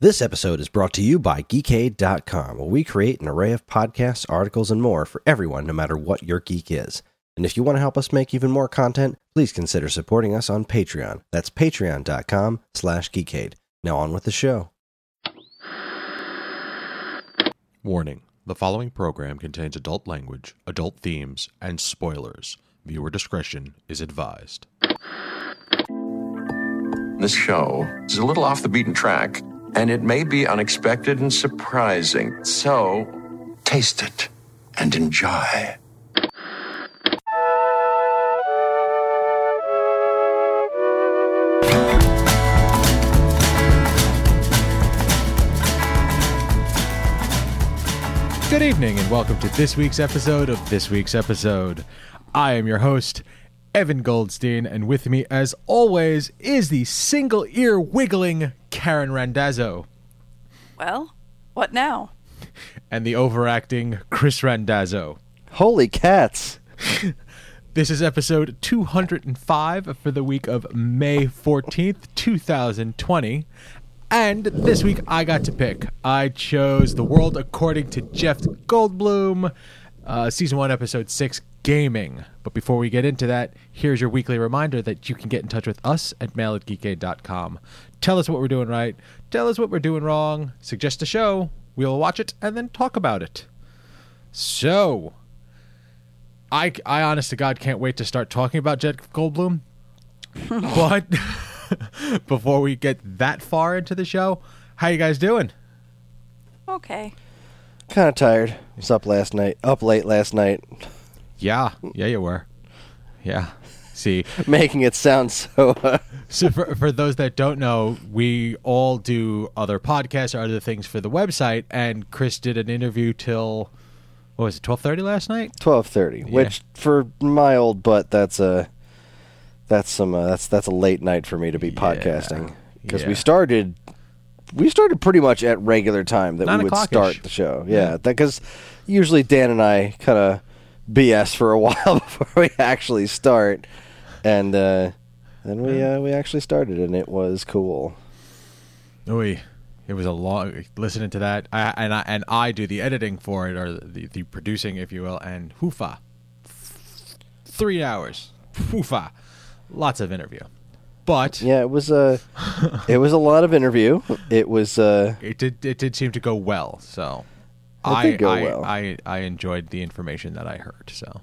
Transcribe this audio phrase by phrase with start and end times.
[0.00, 4.24] This episode is brought to you by Geekade.com, where we create an array of podcasts,
[4.28, 7.02] articles, and more for everyone, no matter what your geek is.
[7.36, 10.48] And if you want to help us make even more content, please consider supporting us
[10.48, 11.22] on Patreon.
[11.32, 13.54] That's patreon.com slash geekade.
[13.82, 14.70] Now on with the show.
[17.82, 22.56] Warning the following program contains adult language, adult themes, and spoilers.
[22.86, 24.68] Viewer discretion is advised.
[27.18, 29.42] This show is a little off the beaten track,
[29.78, 32.44] and it may be unexpected and surprising.
[32.44, 33.06] So,
[33.62, 34.28] taste it
[34.76, 35.76] and enjoy.
[48.50, 51.84] Good evening, and welcome to this week's episode of This Week's Episode.
[52.34, 53.22] I am your host,
[53.78, 59.86] Evan Goldstein, and with me, as always, is the single ear wiggling Karen Randazzo
[60.76, 61.14] Well,
[61.54, 62.10] what now?
[62.90, 65.18] and the overacting Chris Randazzo.
[65.52, 66.58] Holy cats!
[67.74, 73.46] This is episode 205 for the week of May 14th, 2020.
[74.10, 75.86] And this week I got to pick.
[76.02, 79.52] I chose The World According to Jeff Goldblum,
[80.04, 82.24] uh, Season 1, Episode 6, Gaming.
[82.44, 85.48] But before we get into that, here's your weekly reminder that you can get in
[85.48, 87.58] touch with us at mail at geekade.com.
[88.00, 88.96] Tell us what we're doing right,
[89.30, 92.96] tell us what we're doing wrong, suggest a show, we'll watch it and then talk
[92.96, 93.44] about it.
[94.32, 95.12] So,
[96.50, 99.60] I, I honest to God can't wait to start talking about Jeff Goldblum.
[100.48, 101.04] but
[102.26, 104.40] before we get that far into the show,
[104.76, 105.52] how you guys doing?
[106.66, 107.12] Okay.
[107.90, 108.56] Kind of tired.
[108.74, 109.58] Was up last night.
[109.62, 110.64] Up late last night.
[111.38, 112.46] Yeah, yeah, you were.
[113.22, 113.48] Yeah.
[113.94, 115.70] See, Making it sound so.
[115.70, 120.60] Uh, so for, for those that don't know, we all do other podcasts or other
[120.60, 123.70] things for the website, and Chris did an interview till
[124.36, 125.52] what was it, twelve thirty last night?
[125.58, 128.68] twelve thirty, which for my old butt, that's a
[129.66, 133.14] that's some uh, that's that's a late night for me to be podcasting because we
[133.16, 133.74] started
[134.54, 137.64] we started pretty much at regular time that Nine we would start the show.
[137.66, 137.96] Yeah, Yeah.
[137.96, 138.40] because
[138.86, 140.40] usually Dan and I kind of
[140.90, 143.66] BS for a while before we actually start,
[144.24, 144.90] and uh,
[145.44, 147.94] then we uh, we actually started, and it was cool.
[149.08, 149.40] Oy,
[149.86, 153.18] it was a long listening to that, I, and I and I do the editing
[153.18, 155.98] for it or the, the producing, if you will, and hoofa,
[157.44, 159.10] three hours, hoofa,
[159.70, 160.40] lots of interview,
[161.06, 162.20] but Yeah, it was a
[162.88, 164.02] it was a lot of interview.
[164.28, 166.78] It was uh, it did it did seem to go well.
[166.80, 167.24] So
[167.84, 168.64] It I did go I, well.
[168.64, 170.90] I I enjoyed the information that I heard.
[170.90, 171.22] So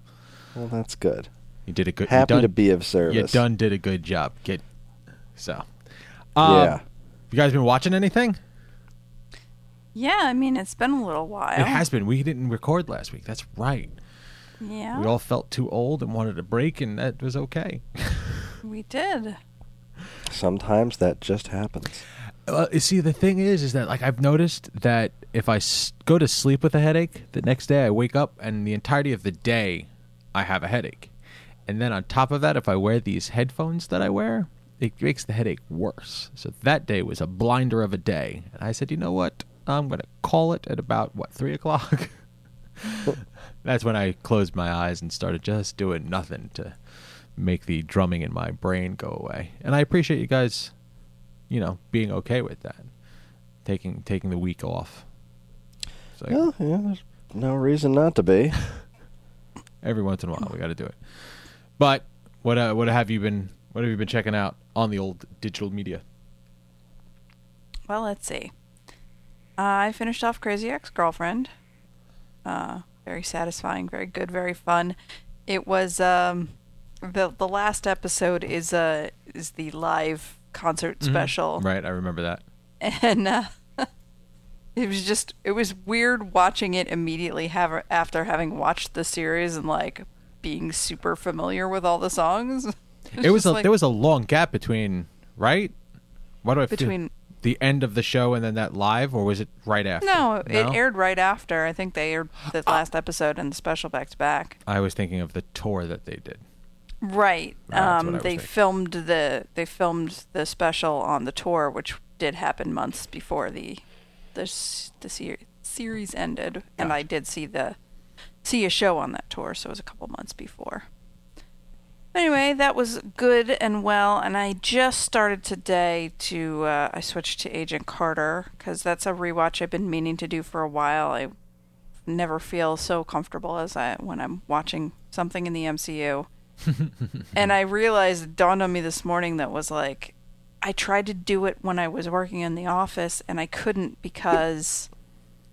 [0.55, 1.27] well, that's good.
[1.65, 2.09] you did a good.
[2.09, 3.31] Happy you done, to be of You service.
[3.31, 4.33] done did a good job.
[4.43, 4.61] Get
[5.35, 5.63] so.
[6.35, 6.79] Um, Yeah.
[7.31, 8.37] You guys been watching anything?
[9.93, 11.59] Yeah, I mean, it's been a little while.
[11.59, 12.05] It has been.
[12.05, 13.23] We didn't record last week.
[13.25, 13.89] That's right.
[14.61, 17.81] Yeah, We all felt too old and wanted a break, and that was okay.
[18.63, 19.35] we did.
[20.31, 22.03] Sometimes that just happens.
[22.47, 25.59] Uh, you see, the thing is, is that like I've noticed that if I
[26.05, 29.11] go to sleep with a headache, the next day I wake up and the entirety
[29.11, 29.87] of the day
[30.33, 31.11] I have a headache,
[31.67, 34.47] and then on top of that, if I wear these headphones that I wear,
[34.79, 36.31] it makes the headache worse.
[36.35, 39.43] So that day was a blinder of a day, and I said, you know what?
[39.67, 42.09] I'm gonna call it at about what three o'clock.
[43.63, 46.75] That's when I closed my eyes and started just doing nothing to
[47.35, 49.51] make the drumming in my brain go away.
[49.61, 50.71] And I appreciate you guys
[51.49, 52.83] you know, being okay with that,
[53.63, 55.05] taking taking the week off.
[56.17, 57.03] So Well, yeah, there's
[57.33, 58.51] no reason not to be.
[59.83, 60.95] every once in a while, we got to do it.
[61.77, 62.03] But
[62.41, 65.25] what uh, what have you been what have you been checking out on the old
[65.41, 66.01] digital media?
[67.87, 68.51] Well, let's see.
[69.57, 71.49] I finished off Crazy Ex-Girlfriend.
[72.45, 74.95] Uh, very satisfying, very good, very fun.
[75.47, 76.49] It was um,
[77.01, 81.59] the the last episode is uh is the live concert special.
[81.59, 82.43] Right, I remember that.
[83.01, 83.43] and uh,
[84.75, 89.55] it was just it was weird watching it immediately have, after having watched the series
[89.55, 90.03] and like
[90.41, 92.67] being super familiar with all the songs.
[93.21, 95.07] It was a, like- there was a long gap between
[95.37, 95.71] right.
[96.41, 97.11] Why do I feel- Between-
[97.43, 100.07] the end of the show and then that live, or was it right after?
[100.07, 101.63] no, it aired right after.
[101.65, 102.71] I think they aired the Ah.
[102.71, 104.57] last episode and the special back to back.
[104.65, 106.39] I was thinking of the tour that they did.
[107.01, 107.55] Right.
[107.71, 108.47] Um, what they thinking.
[108.47, 113.77] filmed the they filmed the special on the tour, which did happen months before the
[114.35, 114.43] the
[114.99, 117.75] the ser- series ended, and I did see the
[118.43, 120.85] see a show on that tour, so it was a couple months before.
[122.13, 126.63] Anyway, that was good and well, and I just started today to.
[126.63, 130.41] Uh, I switched to Agent Carter because that's a rewatch I've been meaning to do
[130.41, 131.11] for a while.
[131.11, 131.27] I
[132.07, 136.27] never feel so comfortable as I when I'm watching something in the MCU.
[137.35, 140.13] and I realized it dawned on me this morning that was like
[140.65, 144.01] I tried to do it when I was working in the office and I couldn't
[144.01, 144.89] because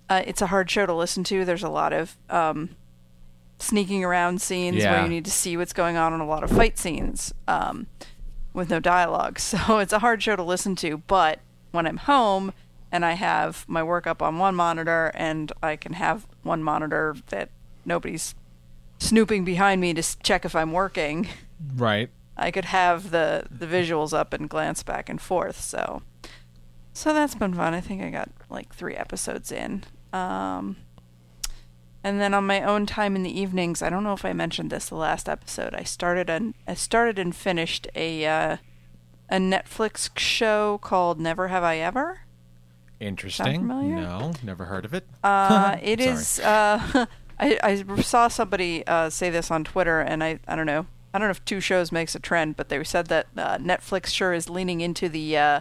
[0.08, 1.44] uh, it's a hard show to listen to.
[1.44, 2.70] There's a lot of um,
[3.58, 6.50] sneaking around scenes where you need to see what's going on and a lot of
[6.50, 7.88] fight scenes um,
[8.54, 9.38] with no dialogue.
[9.38, 10.96] So it's a hard show to listen to.
[11.06, 11.40] But
[11.72, 12.54] when I'm home
[12.90, 17.16] and I have my work up on one monitor and I can have one monitor
[17.28, 17.50] that
[17.84, 18.34] nobody's
[18.98, 21.28] snooping behind me to check if I'm working,
[21.76, 22.08] Right.
[22.36, 25.60] I could have the the visuals up and glance back and forth.
[25.60, 26.02] So,
[26.92, 27.74] so that's been fun.
[27.74, 29.84] I think I got like three episodes in.
[30.12, 30.76] Um,
[32.04, 34.70] and then on my own time in the evenings, I don't know if I mentioned
[34.70, 35.74] this the last episode.
[35.74, 38.56] I started and I started and finished a uh,
[39.28, 42.20] a Netflix show called Never Have I Ever.
[43.00, 43.66] Interesting.
[43.66, 45.06] No, never heard of it.
[45.24, 46.38] Uh, it is.
[46.40, 47.06] Uh,
[47.40, 50.86] I, I saw somebody uh, say this on Twitter, and I, I don't know.
[51.14, 54.06] I don't know if two shows makes a trend, but they said that uh, Netflix
[54.06, 55.60] sure is leaning into the uh,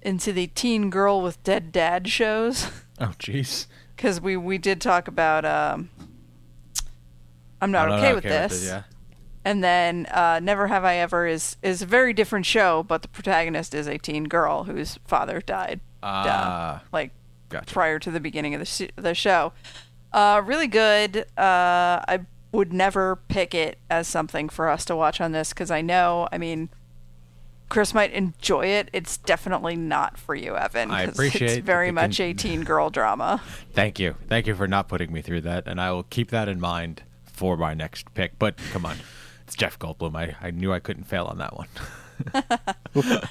[0.00, 2.68] into the teen girl with dead dad shows
[3.00, 3.66] Oh, jeez.
[3.96, 5.44] because we we did talk about.
[5.44, 5.90] Um,
[7.60, 8.64] I'm not I'm okay, with this.
[8.64, 8.82] it, yeah.
[9.44, 13.08] And then uh, Never Have I Ever is is a very different show, but the
[13.08, 15.80] protagonist is a teen girl whose father died.
[16.02, 17.10] uh, like
[17.48, 17.72] Gotcha.
[17.72, 19.52] prior to the beginning of the sh- the show.
[20.12, 21.18] Uh, really good.
[21.36, 22.20] Uh, I
[22.52, 26.28] would never pick it as something for us to watch on this because I know.
[26.30, 26.68] I mean,
[27.68, 28.90] Chris might enjoy it.
[28.92, 30.90] It's definitely not for you, Evan.
[30.90, 33.42] I appreciate it's very much con- a teen girl drama.
[33.72, 34.16] Thank you.
[34.28, 37.02] Thank you for not putting me through that, and I will keep that in mind
[37.24, 38.38] for my next pick.
[38.38, 38.98] But come on,
[39.46, 40.14] it's Jeff Goldblum.
[40.14, 41.68] I, I knew I couldn't fail on that one.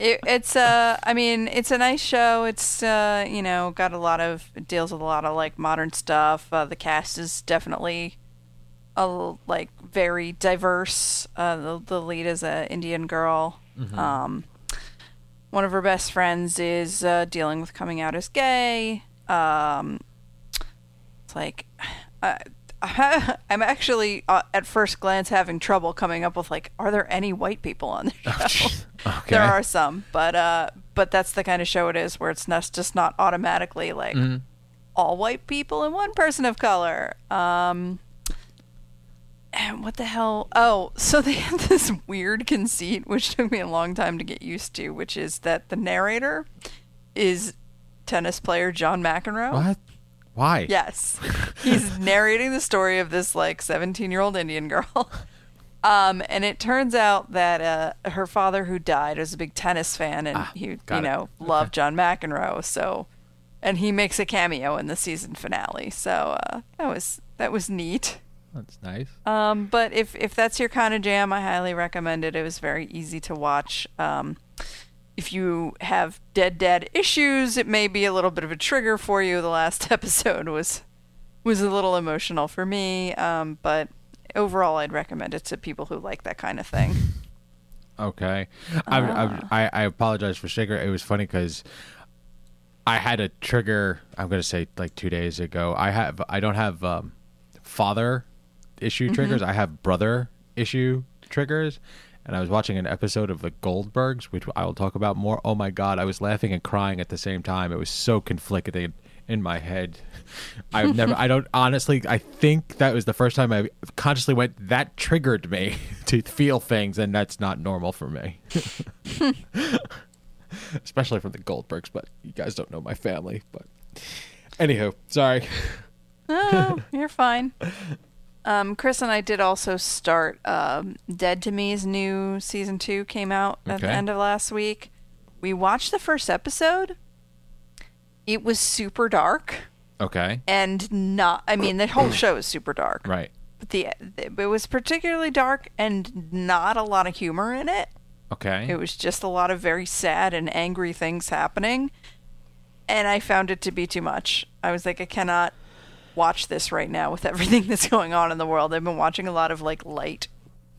[0.00, 2.44] It, it's uh, I mean, it's a nice show.
[2.44, 5.58] It's uh, you know, got a lot of it deals with a lot of like
[5.58, 6.48] modern stuff.
[6.50, 8.16] Uh, the cast is definitely
[8.96, 11.26] a like very diverse.
[11.36, 13.60] Uh, the, the lead is an Indian girl.
[13.96, 14.44] Um,
[15.50, 19.04] one of her best friends is uh, dealing with coming out as gay.
[19.28, 20.00] Um,
[21.24, 21.66] it's like
[22.22, 22.38] I,
[23.50, 27.32] I'm actually uh, at first glance having trouble coming up with like, are there any
[27.32, 28.68] white people on the show?
[29.06, 29.30] Okay.
[29.30, 32.46] There are some, but uh, but that's the kind of show it is, where it's
[32.46, 34.14] not just not automatically like
[34.94, 37.14] all white people and one person of color.
[37.30, 37.98] Um,
[39.80, 40.48] what the hell?
[40.54, 44.42] Oh, so they have this weird conceit, which took me a long time to get
[44.42, 46.46] used to, which is that the narrator
[47.14, 47.54] is
[48.06, 49.52] tennis player John McEnroe.
[49.52, 49.78] What?
[50.34, 50.66] Why?
[50.68, 51.18] Yes.
[51.62, 55.10] He's narrating the story of this like 17-year-old Indian girl.
[55.82, 59.96] Um, and it turns out that uh, her father, who died, was a big tennis
[59.96, 61.00] fan, and Ah, he, you it.
[61.00, 62.62] know, loved John McEnroe.
[62.62, 63.06] So,
[63.62, 65.88] and he makes a cameo in the season finale.
[65.88, 68.18] So uh, that was that was neat.
[68.54, 69.06] That's nice.
[69.26, 72.34] Um, but if if that's your kind of jam, I highly recommend it.
[72.34, 73.86] It was very easy to watch.
[73.98, 74.36] Um,
[75.16, 78.98] if you have dead dad issues, it may be a little bit of a trigger
[78.98, 79.40] for you.
[79.40, 80.82] The last episode was
[81.44, 83.88] was a little emotional for me, um, but
[84.34, 86.94] overall, I'd recommend it to people who like that kind of thing.
[87.98, 88.48] Okay.
[88.86, 89.40] I, Ah.
[89.50, 90.74] I, I, I apologize for Shaker.
[90.74, 91.62] It was funny because
[92.86, 94.00] I had a trigger.
[94.16, 95.74] I'm going to say like two days ago.
[95.76, 96.22] I have.
[96.26, 97.12] I don't have um,
[97.62, 98.24] father
[98.80, 99.14] issue Mm-hmm.
[99.14, 99.42] triggers.
[99.42, 101.78] I have brother issue triggers.
[102.26, 105.40] And I was watching an episode of the Goldbergs, which I will talk about more.
[105.44, 107.72] Oh my god, I was laughing and crying at the same time.
[107.72, 108.92] It was so conflicted
[109.26, 109.98] in my head.
[110.72, 111.14] I've never.
[111.16, 112.02] I don't honestly.
[112.06, 114.68] I think that was the first time I consciously went.
[114.68, 118.38] That triggered me to feel things, and that's not normal for me.
[120.84, 123.42] Especially from the Goldbergs, but you guys don't know my family.
[123.50, 123.62] But
[124.58, 125.46] anywho, sorry.
[126.28, 127.52] oh, you're fine.
[128.44, 133.30] Um, Chris and I did also start um, Dead to Me's new season two came
[133.30, 134.90] out at the end of last week.
[135.40, 136.96] We watched the first episode.
[138.26, 139.54] It was super dark
[140.00, 140.40] Okay.
[140.46, 141.42] and not.
[141.46, 143.06] I mean, the whole show is super dark.
[143.06, 143.30] Right.
[143.58, 147.88] But the it was particularly dark and not a lot of humor in it.
[148.32, 148.66] Okay.
[148.70, 151.90] It was just a lot of very sad and angry things happening.
[152.88, 154.46] And I found it to be too much.
[154.62, 155.52] I was like, I cannot
[156.14, 158.74] watch this right now with everything that's going on in the world.
[158.74, 160.28] I've been watching a lot of like light,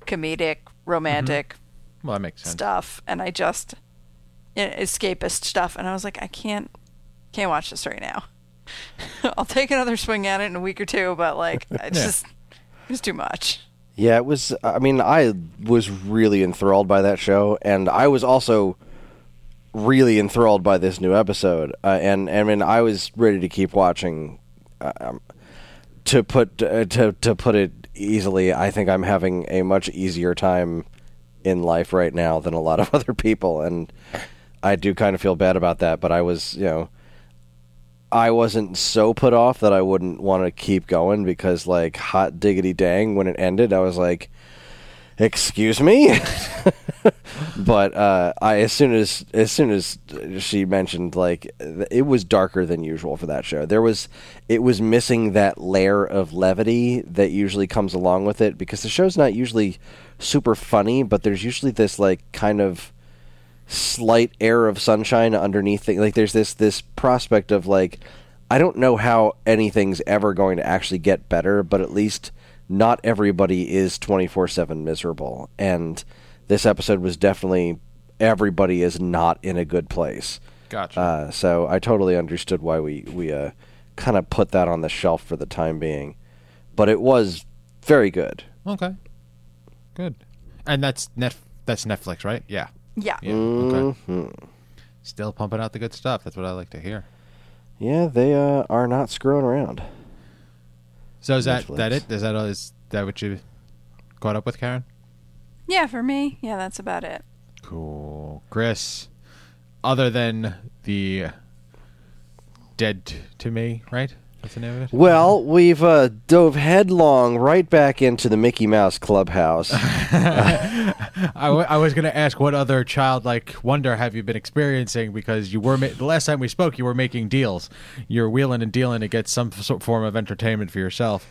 [0.06, 1.56] comedic, romantic
[2.04, 2.54] well, that makes sense.
[2.54, 3.76] stuff, and I just
[4.56, 5.76] escapist stuff.
[5.78, 6.70] And I was like, I can't,
[7.32, 8.24] can't watch this right now.
[9.38, 12.26] I'll take another swing at it in a week or two, but like, I just,
[12.90, 13.62] it's too much.
[13.96, 14.54] Yeah, it was.
[14.64, 15.34] I mean, I
[15.64, 18.78] was really enthralled by that show, and I was also
[19.74, 21.74] really enthralled by this new episode.
[21.84, 24.40] Uh, and I mean, I was ready to keep watching.
[25.00, 25.22] Um,
[26.06, 30.34] to put uh, to to put it easily, I think I'm having a much easier
[30.34, 30.86] time
[31.44, 33.92] in life right now than a lot of other people, and
[34.64, 36.00] I do kind of feel bad about that.
[36.00, 36.90] But I was, you know.
[38.14, 42.42] I wasn't so put off that I wouldn't want to keep going because, like, hot
[42.42, 44.30] diggity dang, when it ended, I was like,
[45.22, 46.20] "Excuse me,"
[47.58, 50.00] but uh, I as soon as as soon as
[50.40, 51.52] she mentioned like
[51.92, 53.68] it was darker than usual for that show.
[53.68, 54.10] There was
[54.50, 58.90] it was missing that layer of levity that usually comes along with it because the
[58.90, 59.78] show's not usually
[60.18, 62.92] super funny, but there's usually this like kind of
[63.68, 66.00] slight air of sunshine underneath it.
[66.00, 68.00] Like there's this this prospect of like
[68.50, 72.32] I don't know how anything's ever going to actually get better, but at least
[72.72, 75.50] not everybody is 24/7 miserable.
[75.60, 76.04] And
[76.48, 77.80] this episode was definitely
[78.20, 80.40] everybody is not in a good place.
[80.70, 81.00] Gotcha.
[81.00, 83.52] Uh, so I totally understood why we we uh,
[83.96, 86.16] kind of put that on the shelf for the time being,
[86.76, 87.46] but it was
[87.84, 88.44] very good.
[88.66, 88.96] okay.
[89.94, 90.16] Good.
[90.66, 91.36] And that's net.
[91.66, 92.44] That's Netflix, right?
[92.48, 92.68] Yeah.
[92.96, 93.18] Yeah.
[93.22, 93.34] Yeah.
[93.34, 94.00] Okay.
[94.06, 94.26] hmm
[95.04, 96.24] Still pumping out the good stuff.
[96.24, 97.06] That's what I like to hear.
[97.80, 99.82] Yeah, they uh, are not screwing around.
[101.22, 101.78] So is that Netflix.
[101.78, 102.12] that it?
[102.12, 103.40] Is that is that what you
[104.20, 104.84] caught up with, Karen?
[105.68, 107.24] Yeah, for me, yeah, that's about it.
[107.62, 109.08] Cool, Chris.
[109.84, 111.28] Other than the
[112.78, 114.14] Dead to Me, right?
[114.42, 114.94] That's the name of it.
[114.94, 119.72] Well, we've uh, dove headlong right back into the Mickey Mouse Clubhouse.
[119.74, 120.94] I,
[121.36, 125.54] w- I was going to ask what other childlike wonder have you been experiencing because
[125.54, 127.70] you were ma- the last time we spoke you were making deals.
[128.08, 131.28] You're wheeling and dealing to get some f- form of entertainment for yourself.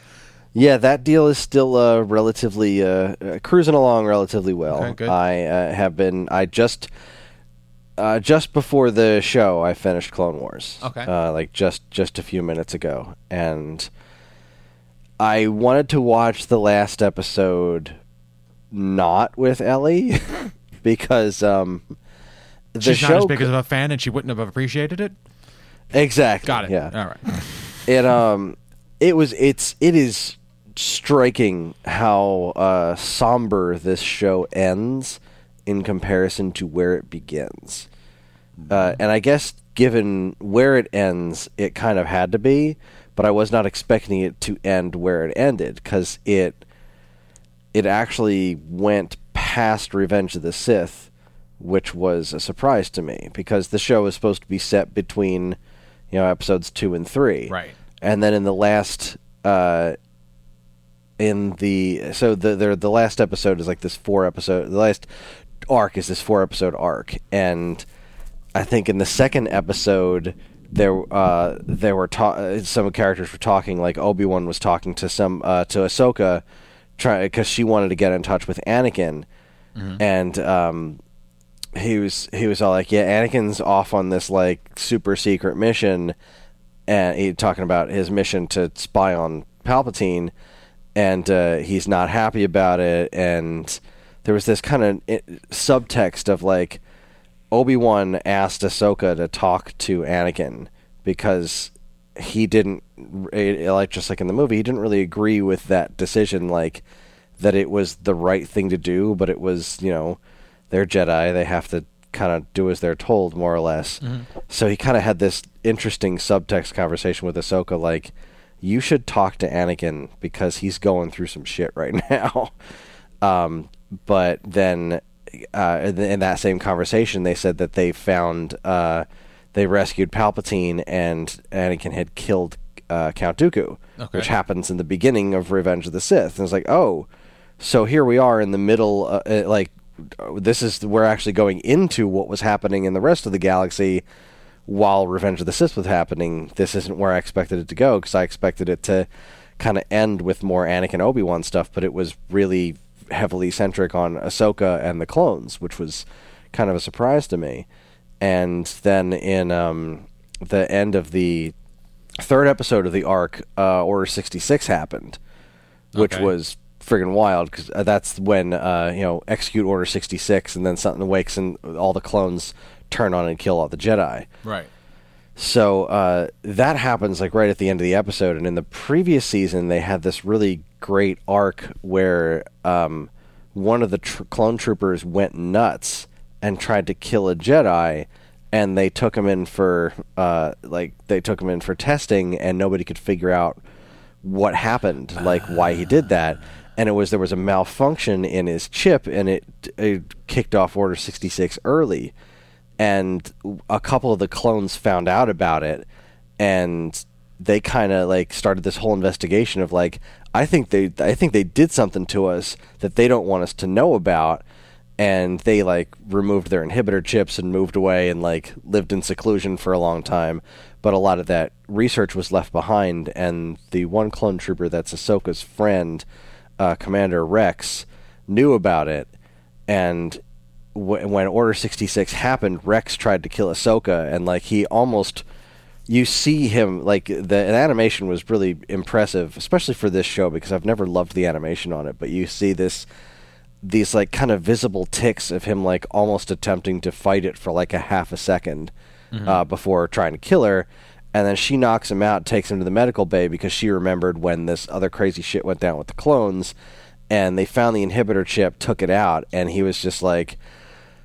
[0.52, 4.84] Yeah, that deal is still uh, relatively uh, uh, cruising along relatively well.
[4.84, 5.06] Okay.
[5.06, 6.28] I uh, have been.
[6.30, 6.88] I just
[7.98, 10.78] uh, just before the show, I finished Clone Wars.
[10.82, 11.02] Okay.
[11.02, 13.88] uh, like just just a few minutes ago, and
[15.18, 17.96] I wanted to watch the last episode
[18.72, 20.18] not with Ellie
[20.82, 21.82] because um,
[22.72, 25.00] the She's show not as big c- of a fan and she wouldn't have appreciated
[25.00, 25.12] it.
[25.92, 26.70] exactly Got it.
[26.70, 27.42] Yeah, All right.
[27.86, 28.56] it um
[29.00, 30.36] it was it's it is
[30.76, 35.18] striking how uh somber this show ends
[35.70, 37.88] in comparison to where it begins
[38.70, 42.76] uh, and i guess given where it ends it kind of had to be
[43.14, 46.64] but i was not expecting it to end where it ended because it
[47.72, 51.10] it actually went past revenge of the sith
[51.60, 55.56] which was a surprise to me because the show is supposed to be set between
[56.10, 57.70] you know episodes two and three Right.
[58.02, 59.92] and then in the last uh
[61.18, 65.06] in the so the the, the last episode is like this four episode the last
[65.68, 67.16] arc is this four episode arc.
[67.32, 67.84] And
[68.52, 70.34] i think in the second episode
[70.72, 75.40] there uh there were ta- some characters were talking like obi-wan was talking to some
[75.44, 76.42] uh to ahsoka
[76.98, 79.24] try because she wanted to get in touch with anakin.
[80.00, 81.00] And um
[81.76, 86.14] he was he was all like, yeah, Anakin's off on this like super secret mission,
[86.86, 90.30] and he talking about his mission to spy on Palpatine,
[90.96, 93.08] and uh, he's not happy about it.
[93.12, 93.78] And
[94.30, 95.04] there was this kind of
[95.48, 96.80] subtext of like
[97.50, 100.68] Obi Wan asked Ahsoka to talk to Anakin
[101.02, 101.72] because
[102.16, 102.84] he didn't
[103.32, 106.84] eh, like just like in the movie he didn't really agree with that decision like
[107.40, 110.16] that it was the right thing to do but it was you know
[110.68, 113.98] they're Jedi they have to kind of do as they're told more or less.
[114.48, 118.12] So he kind of had this interesting subtext conversation with Ahsoka like
[118.60, 122.52] you should talk to Anakin because he's going through some shit right now.
[123.20, 123.70] Um,
[124.06, 125.00] but then
[125.54, 129.04] uh, in that same conversation, they said that they found uh,
[129.52, 132.56] they rescued Palpatine and Anakin had killed
[132.88, 134.18] uh, Count Dooku, Okay.
[134.18, 136.38] which happens in the beginning of Revenge of the Sith.
[136.38, 137.06] And it's like, oh,
[137.58, 139.70] so here we are in the middle, uh, uh, like
[140.36, 144.02] this is we're actually going into what was happening in the rest of the galaxy
[144.66, 146.50] while Revenge of the Sith was happening.
[146.56, 149.06] This isn't where I expected it to go because I expected it to
[149.58, 152.76] kind of end with more Anakin Obi Wan stuff, but it was really
[153.10, 156.06] heavily centric on Ahsoka and the clones, which was
[156.52, 157.66] kind of a surprise to me.
[158.20, 160.06] And then in um,
[160.40, 161.52] the end of the
[162.20, 165.18] third episode of the arc, uh, Order sixty six happened,
[165.94, 166.24] which Okay.
[166.24, 170.76] was friggin' wild because that's when uh, you know execute Order sixty six, and then
[170.76, 172.52] something wakes and all the clones
[172.90, 174.26] turn on and kill all the Jedi.
[174.44, 174.66] Right.
[175.36, 178.62] So uh, that happens like right at the end of the episode, and in the
[178.62, 183.10] previous season they had this really great arc where um,
[183.52, 186.08] one of the tr- clone troopers went nuts
[186.42, 188.06] and tried to kill a Jedi,
[188.50, 192.58] and they took him in for uh, like they took him in for testing, and
[192.58, 193.58] nobody could figure out
[194.22, 196.38] what happened, like why he did that.
[196.76, 199.44] And it was there was a malfunction in his chip, and it,
[199.76, 202.14] it kicked off Order sixty six early,
[202.78, 203.32] and
[203.68, 205.86] a couple of the clones found out about it,
[206.38, 207.04] and
[207.38, 210.00] they kind of like started this whole investigation of like
[210.34, 213.52] I think they I think they did something to us that they don't want us
[213.54, 214.42] to know about.
[214.98, 219.56] And they like removed their inhibitor chips and moved away and like lived in seclusion
[219.56, 220.42] for a long time.
[220.82, 223.10] But a lot of that research was left behind.
[223.16, 226.04] And the one clone trooper that's Ahsoka's friend
[226.58, 227.86] uh, Commander Rex
[228.28, 229.08] knew about it.
[229.66, 230.20] And
[230.74, 234.12] when Order 66 happened Rex tried to kill Ahsoka.
[234.12, 235.24] And like he almost
[235.90, 240.64] you see him like the animation was really impressive, especially for this show because I've
[240.64, 241.96] never loved the animation on it.
[241.98, 242.86] But you see this
[243.60, 247.50] these like kind of visible ticks of him like almost attempting to fight it for
[247.50, 248.68] like a half a 2nd
[249.26, 250.68] uh, before trying to kill her.
[251.12, 254.16] And then she knocks him out, takes him to the medical bay because she remembered
[254.16, 256.54] when this other crazy shit went down with the clones.
[257.10, 260.38] And they found the inhibitor chip, took it out, and he was just like,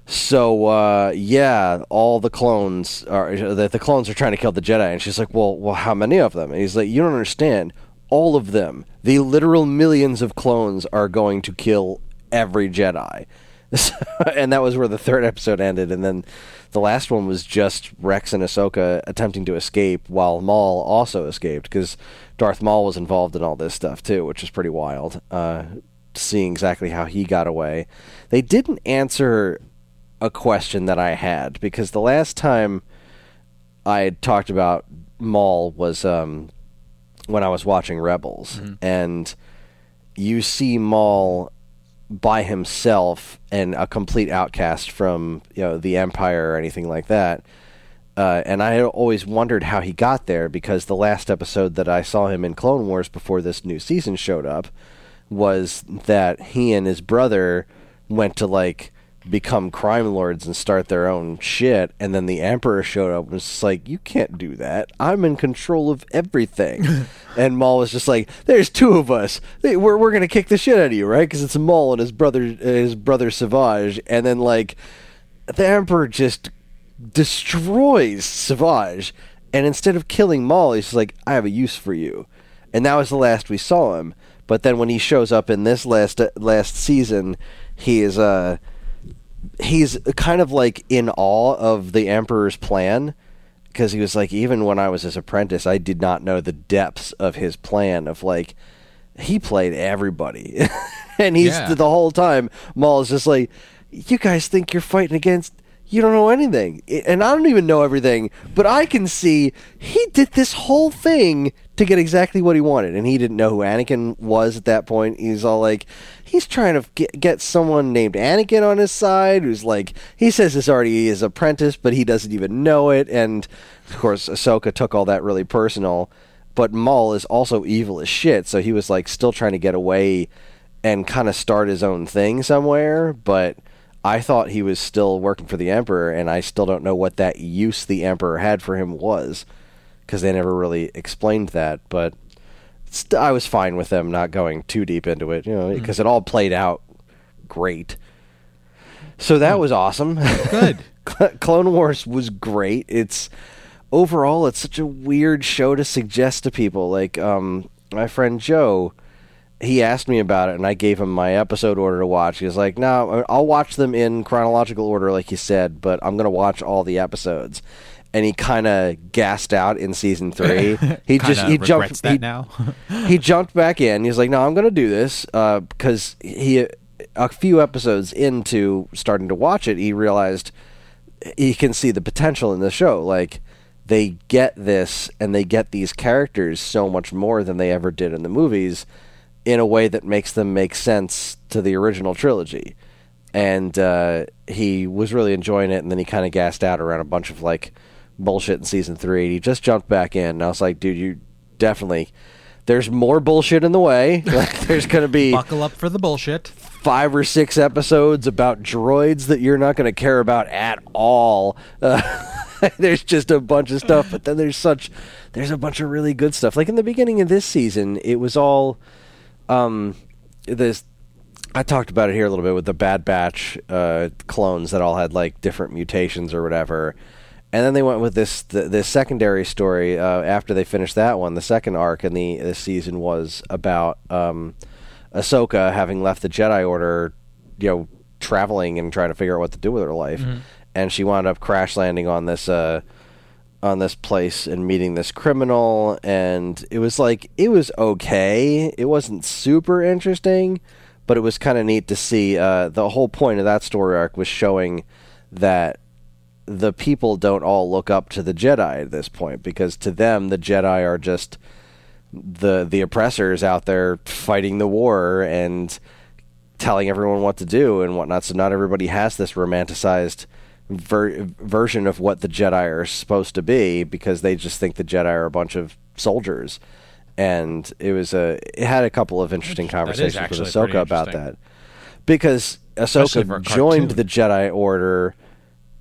[0.06, 4.62] so uh, yeah, all the clones are that the clones are trying to kill the
[4.62, 6.52] Jedi, and she's like, well, well, how many of them?
[6.52, 7.74] And he's like, you don't understand.
[8.12, 13.26] All of them, the literal millions of clones, are going to kill every Jedi.
[14.36, 16.24] and that was where the third episode ended, and then
[16.72, 21.70] the last one was just Rex and Ahsoka attempting to escape, while Maul also escaped
[21.70, 21.98] because
[22.38, 25.20] Darth Maul was involved in all this stuff too, which is pretty wild.
[25.32, 25.64] Uh,
[26.14, 27.88] seeing exactly how he got away,
[28.30, 29.60] they didn't answer
[30.22, 32.82] a question that I had because the last time
[33.86, 34.86] I talked about
[35.20, 36.50] Maul was um,
[37.28, 39.34] when I was watching Rebels, and
[40.16, 41.52] you see Maul
[42.10, 47.46] by himself and a complete outcast from you know the Empire or anything like that.
[48.18, 51.90] Uh, and I had always wondered how he got there because the last episode that
[51.90, 54.70] I saw him in Clone Wars before this new season showed up
[55.30, 57.68] was that he and his brother
[58.08, 58.94] went to like
[59.28, 63.34] become crime lords and start their own shit and then the emperor showed up and
[63.34, 64.92] was just like you can't do that.
[65.00, 66.86] I'm in control of everything.
[67.38, 69.42] And maul was just like there's two of us.
[69.60, 71.28] They- we're, we're gonna kick the shit out of you right?
[71.28, 74.00] Because it's maul and his brother his brother savage.
[74.08, 74.78] And then like
[75.46, 76.50] the emperor just
[77.12, 79.14] destroys savage.
[79.52, 82.26] And instead of killing maul he's just like i have a use for you.
[82.74, 84.14] And that was the last we saw him.
[84.48, 87.36] But then when he shows up in this last last season
[87.76, 88.58] he is uh
[89.62, 93.14] he's kind of like in awe of the emperor's plan
[93.68, 96.52] because he was like even when i was his apprentice i did not know the
[96.54, 98.56] depths of his plan of like
[99.20, 100.68] he played everybody
[101.20, 101.74] and he's Yeah.
[101.74, 103.50] the whole time maul is just like
[103.92, 105.54] you guys think you're fighting against
[105.88, 110.06] you don't know anything and i don't even know everything but i can see he
[110.14, 113.58] did this whole thing to get exactly what he wanted and he didn't know who
[113.60, 115.20] anakin was at that point.
[115.20, 115.86] He's all like
[116.24, 120.56] he's trying to get, get someone named anakin on his side who's like he says
[120.56, 123.48] it's already his apprentice but he doesn't even know it and
[123.90, 126.10] of course ahsoka took all that really personal
[126.56, 129.76] but Maul is also evil as shit, so he was like still trying to get
[129.76, 130.30] away
[130.84, 133.58] and kind of start his own thing somewhere, but
[134.04, 137.18] I thought he was still working for the Emperor, and I still don't know what
[137.18, 139.46] that use the Emperor had for him was,
[140.06, 141.80] because they never really explained that.
[141.90, 142.14] But
[142.90, 146.00] st- I was fine with them not going too deep into it, you know, because
[146.00, 146.82] it all played out
[147.48, 147.98] great.
[149.18, 150.16] So that was awesome.
[150.50, 150.80] Good.
[151.40, 152.86] Clone Wars was great.
[152.90, 153.30] It's
[153.92, 156.90] overall it's such a weird show to suggest to people.
[156.90, 158.94] Like um, my friend Joe,
[159.62, 162.40] he asked me about it, and I gave him my episode order to watch.
[162.40, 166.18] He was like, "No, I'll watch them in chronological order, like you said, but I'm
[166.18, 167.62] gonna watch all the episodes."
[168.16, 170.78] And he kind of gassed out in season three.
[171.06, 172.48] He just he jumped that he, now.
[173.08, 174.06] he jumped back in.
[174.06, 176.66] He's like, "No, I'm going to do this uh, because he
[177.16, 180.52] a few episodes into starting to watch it, he realized
[181.38, 183.04] he can see the potential in the show.
[183.04, 183.42] Like
[183.86, 188.14] they get this and they get these characters so much more than they ever did
[188.14, 188.86] in the movies
[189.44, 192.76] in a way that makes them make sense to the original trilogy.
[193.34, 197.02] And uh, he was really enjoying it, and then he kind of gassed out around
[197.02, 197.74] a bunch of like
[198.18, 199.30] bullshit in season three.
[199.30, 201.20] He just jumped back in, and I was like, dude, you
[201.58, 202.10] definitely.
[202.66, 204.24] There's more bullshit in the way.
[204.34, 206.48] Like, there's going to be Buckle up for the bullshit.
[206.48, 211.58] five or six episodes about droids that you're not going to care about at all.
[211.82, 212.02] Uh,
[212.80, 214.90] there's just a bunch of stuff, but then there's such
[215.34, 216.56] there's a bunch of really good stuff.
[216.56, 218.80] Like in the beginning of this season, it was all
[219.48, 219.96] um,
[220.48, 220.84] this
[221.54, 224.82] I talked about it here a little bit with the Bad Batch uh, clones that
[224.82, 226.96] all had like different mutations or whatever,
[227.56, 231.18] and then they went with this the, this secondary story uh, after they finished that
[231.18, 231.36] one.
[231.36, 234.56] The second arc in the this season was about um,
[235.14, 237.14] Ahsoka having left the Jedi Order,
[237.58, 237.88] you know,
[238.20, 240.20] traveling and trying to figure out what to do with her life,
[240.76, 242.50] and she wound up crash landing on this.
[242.50, 242.82] Uh,
[243.64, 248.86] on this place and meeting this criminal and it was like it was okay it
[248.86, 250.60] wasn't super interesting
[251.08, 253.96] but it was kind of neat to see uh, the whole point of that story
[253.98, 254.84] arc was showing
[255.32, 255.80] that
[256.46, 260.30] the people don't all look up to the jedi at this point because to them
[260.30, 261.38] the jedi are just
[262.14, 265.80] the the oppressors out there fighting the war and
[266.58, 270.26] telling everyone what to do and whatnot so not everybody has this romanticized
[270.70, 274.84] ver- version of what the Jedi are supposed to be because they just think the
[274.84, 276.60] Jedi are a bunch of soldiers.
[277.18, 281.38] And it was a it had a couple of interesting conversations with Ahsoka about that
[282.06, 285.16] because Ahsoka joined the Jedi Order.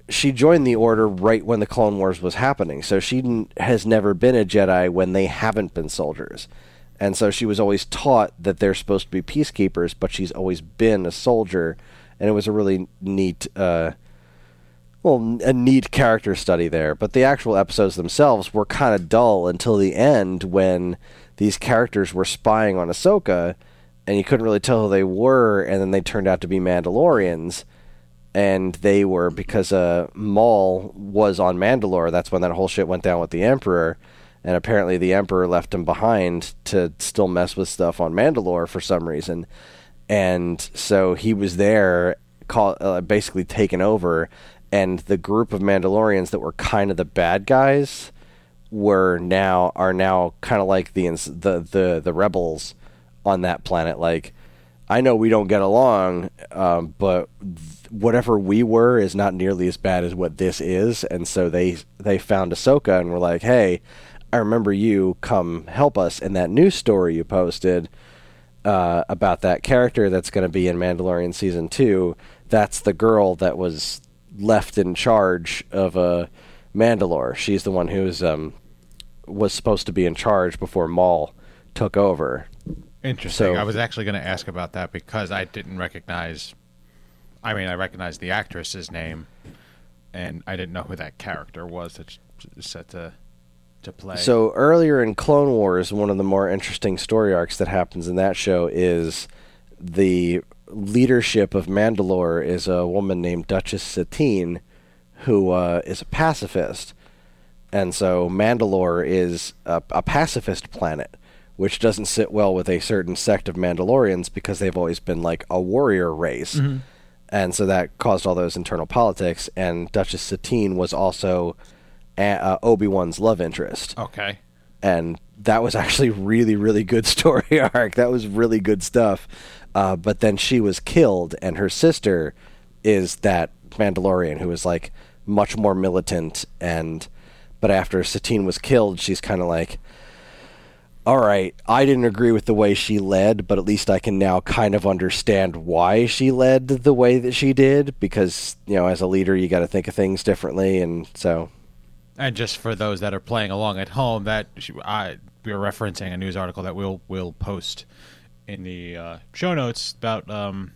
[0.09, 3.87] She joined the Order right when the Clone Wars was happening, so she n- has
[3.87, 6.47] never been a Jedi when they haven't been soldiers.
[7.01, 10.61] And so she was always taught that they're supposed to be peacekeepers, but she's always
[10.61, 11.77] been a soldier.
[12.21, 13.93] And it was a really neat uh,
[15.05, 19.47] well, a neat character study there, but the actual episodes themselves were kind of dull
[19.47, 20.97] until the end when
[21.37, 23.55] these characters were spying on Ahsoka,
[24.07, 26.59] and you couldn't really tell who they were, and then they turned out to be
[26.59, 27.65] Mandalorians,
[28.35, 32.11] and they were because uh, Maul was on Mandalore.
[32.11, 33.97] That's when that whole shit went down with the Emperor,
[34.43, 38.81] and apparently the Emperor left him behind to still mess with stuff on Mandalore for
[38.81, 39.47] some reason,
[40.09, 42.17] and so he was there,
[42.49, 44.29] call, uh, basically taken over
[44.75, 48.11] and the group of Mandalorians that were kind of the bad guys
[48.73, 52.75] were now are now kind of like the the the the rebels
[53.25, 54.01] on that planet.
[54.01, 54.35] Like,
[54.89, 59.69] I know we don't get along, um, but th- whatever we were is not nearly
[59.69, 61.05] as bad as what this is.
[61.05, 63.81] And so they they found Ahsoka and were like, "Hey,
[64.33, 65.17] I remember you.
[65.21, 67.89] Come help us." In that news story you posted
[68.65, 72.17] uh, about that character that's going to be in Mandalorian season two,
[72.49, 74.01] that's the girl that was
[74.39, 76.27] left in charge of uh,
[76.75, 77.37] Mandalore.
[77.37, 78.55] She's the one who's um,
[79.27, 81.35] was supposed to be in charge before Maul
[81.75, 82.47] took over.
[83.03, 83.55] Interesting.
[83.55, 86.55] So- I was actually going to ask about that because I didn't recognize.
[87.45, 89.27] I mean, I recognized the actress's name,
[90.13, 92.19] and I didn't know who that character was that's
[92.61, 93.13] set to
[93.83, 94.17] to play.
[94.17, 98.17] So earlier in Clone Wars, one of the more interesting story arcs that happens in
[98.17, 99.29] that show is
[99.79, 104.61] the leadership of Mandalore is a woman named Duchess Satine,
[105.21, 106.95] who uh, is a pacifist,
[107.71, 111.17] and so Mandalore is a, a pacifist planet,
[111.57, 115.45] which doesn't sit well with a certain sect of Mandalorians because they've always been like
[115.51, 116.59] a warrior race.
[117.35, 119.51] And so that caused all those internal politics.
[119.57, 121.57] And Duchess Satine was also
[122.17, 124.39] uh, Obi Wan's love interest, okay.
[124.81, 127.97] and that was actually really, really good story arc.
[127.97, 129.27] That was really good stuff.
[129.75, 132.35] Uh, but then she was killed, and her sister
[132.85, 134.93] is that Mandalorian who is like
[135.27, 136.45] much more militant.
[136.61, 137.09] And
[137.61, 139.81] but after Satine was killed, she's kind of like,
[141.07, 144.19] all right, I didn't agree with the way she led, but at least I can
[144.19, 148.87] now kind of understand why she led the way that she did because, you know,
[148.87, 150.81] as a leader, you got to think of things differently.
[150.81, 151.51] And so,
[152.17, 154.47] And just for those that are playing along at home, that
[154.83, 157.85] I we are referencing a news article that we'll we'll post
[158.49, 160.73] in the uh, show notes about um,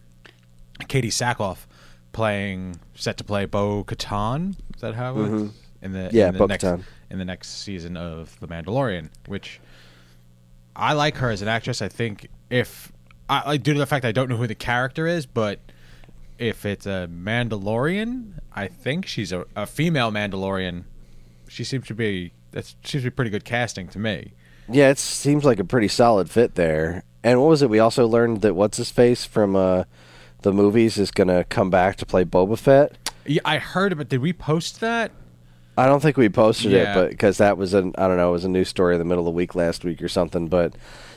[0.80, 1.66] Katee Sackhoff
[2.12, 4.56] playing set to play Bo Katan.
[4.74, 5.52] Is that how it was?
[5.80, 6.82] in the Yeah, in the next Bo-Katan.
[7.10, 9.60] in the next season of The Mandalorian, which
[10.78, 11.82] I like her as an actress.
[11.82, 12.92] I think if
[13.28, 15.58] I like due to the fact I don't know who the character is, but
[16.38, 20.84] if it's a Mandalorian, I think she's a, a female Mandalorian.
[21.48, 24.32] She seems to be that seems to be pretty good casting to me.
[24.70, 27.02] yeah, it seems like a pretty solid fit there.
[27.24, 27.68] And what was it?
[27.68, 29.84] We also learned that what's his face from uh,
[30.42, 32.96] the movies is going to come back to play Boba Fett.
[33.26, 34.08] Yeah, I heard about.
[34.08, 35.10] Did we post that?
[35.78, 36.92] I don't think we posted Yeah.
[36.92, 38.98] it, but because that was an I don't know, it was a news story in
[38.98, 40.48] the middle of the week last week or something.
[40.48, 40.74] But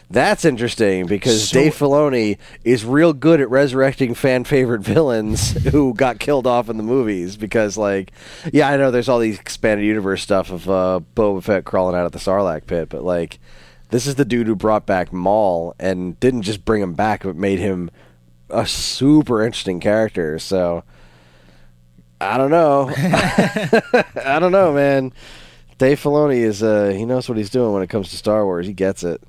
[0.10, 5.94] that's interesting because So- Dave Filoni is real good at resurrecting fan favorite villains who
[5.94, 7.38] got killed off in the movies.
[7.38, 8.12] Because like,
[8.54, 12.06] yeah, I know there's all these expanded universe stuff of uh, Boba Fett crawling out
[12.06, 13.40] of the Sarlacc pit, but like,
[13.90, 17.36] this is the dude who brought back Maul and didn't just bring him back, but
[17.36, 17.90] made him
[18.50, 20.38] a super interesting character.
[20.40, 20.84] So.
[22.22, 22.92] I don't know.
[22.96, 25.12] I don't know, man.
[25.78, 28.68] Dave Filoni is uh he knows what he's doing when it comes to Star Wars.
[28.68, 29.22] He gets it.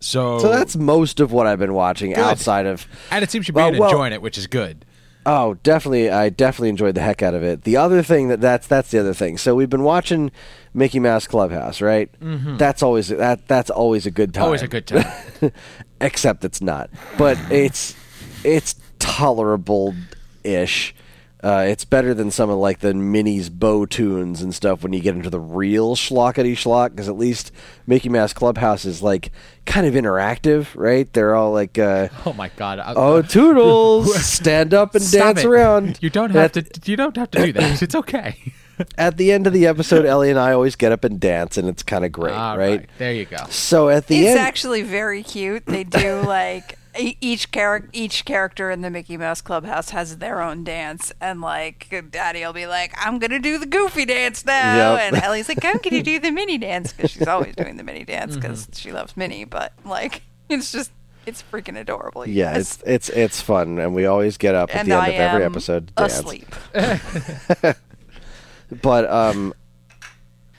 [0.00, 2.86] So, So that's most of what I've been watching outside of.
[3.10, 4.84] and it seems you've Well, been well- enjoying it, which is good.
[5.28, 6.08] Oh, definitely.
[6.08, 7.62] I definitely enjoyed the heck out of it.
[7.62, 9.38] The other thing that that's that's the other thing.
[9.38, 10.30] So we've been watching
[10.72, 12.08] Mickey Mouse Clubhouse, right?
[12.20, 12.58] Mm-hmm.
[12.58, 14.44] That's always that that's always a good time.
[14.44, 15.04] Always a good time.
[16.00, 16.90] Except it's not.
[17.18, 17.96] But it's
[18.44, 19.94] it's tolerable
[20.44, 20.94] ish.
[21.46, 24.98] Uh, it's better than some of like the minis bow tunes and stuff when you
[25.00, 27.52] get into the real schlockety schlock because at least
[27.86, 29.30] Mickey Mouse Clubhouse is like
[29.64, 31.12] kind of interactive, right?
[31.12, 32.80] They're all like, uh, oh my god!
[32.80, 35.46] I- "Oh, Toodles, stand up and dance it.
[35.46, 36.90] around." You don't have At- to.
[36.90, 37.80] You don't have to do that.
[37.80, 38.52] It's okay.
[38.98, 41.66] At the end of the episode, Ellie and I always get up and dance, and
[41.68, 42.86] it's kind of great, right?
[42.98, 43.38] There you go.
[43.48, 45.64] So at the It's end, actually very cute.
[45.64, 50.64] They do like each character each character in the Mickey Mouse Clubhouse has their own
[50.64, 55.00] dance, and like Daddy will be like, "I'm gonna do the Goofy dance now," Yep.
[55.14, 57.82] and Ellie's like, "How can you do the Minnie dance?" Because she's always doing the
[57.84, 58.72] Minnie dance because Mm-hmm.
[58.74, 59.44] she loves Minnie.
[59.44, 60.90] But like, it's just
[61.26, 62.26] it's freaking adorable.
[62.28, 62.78] yeah, guys.
[62.82, 65.14] it's it's it's fun, and we always get up at and the end I of
[65.20, 66.18] every episode to dance.
[66.20, 66.54] asleep.
[68.82, 69.54] but um,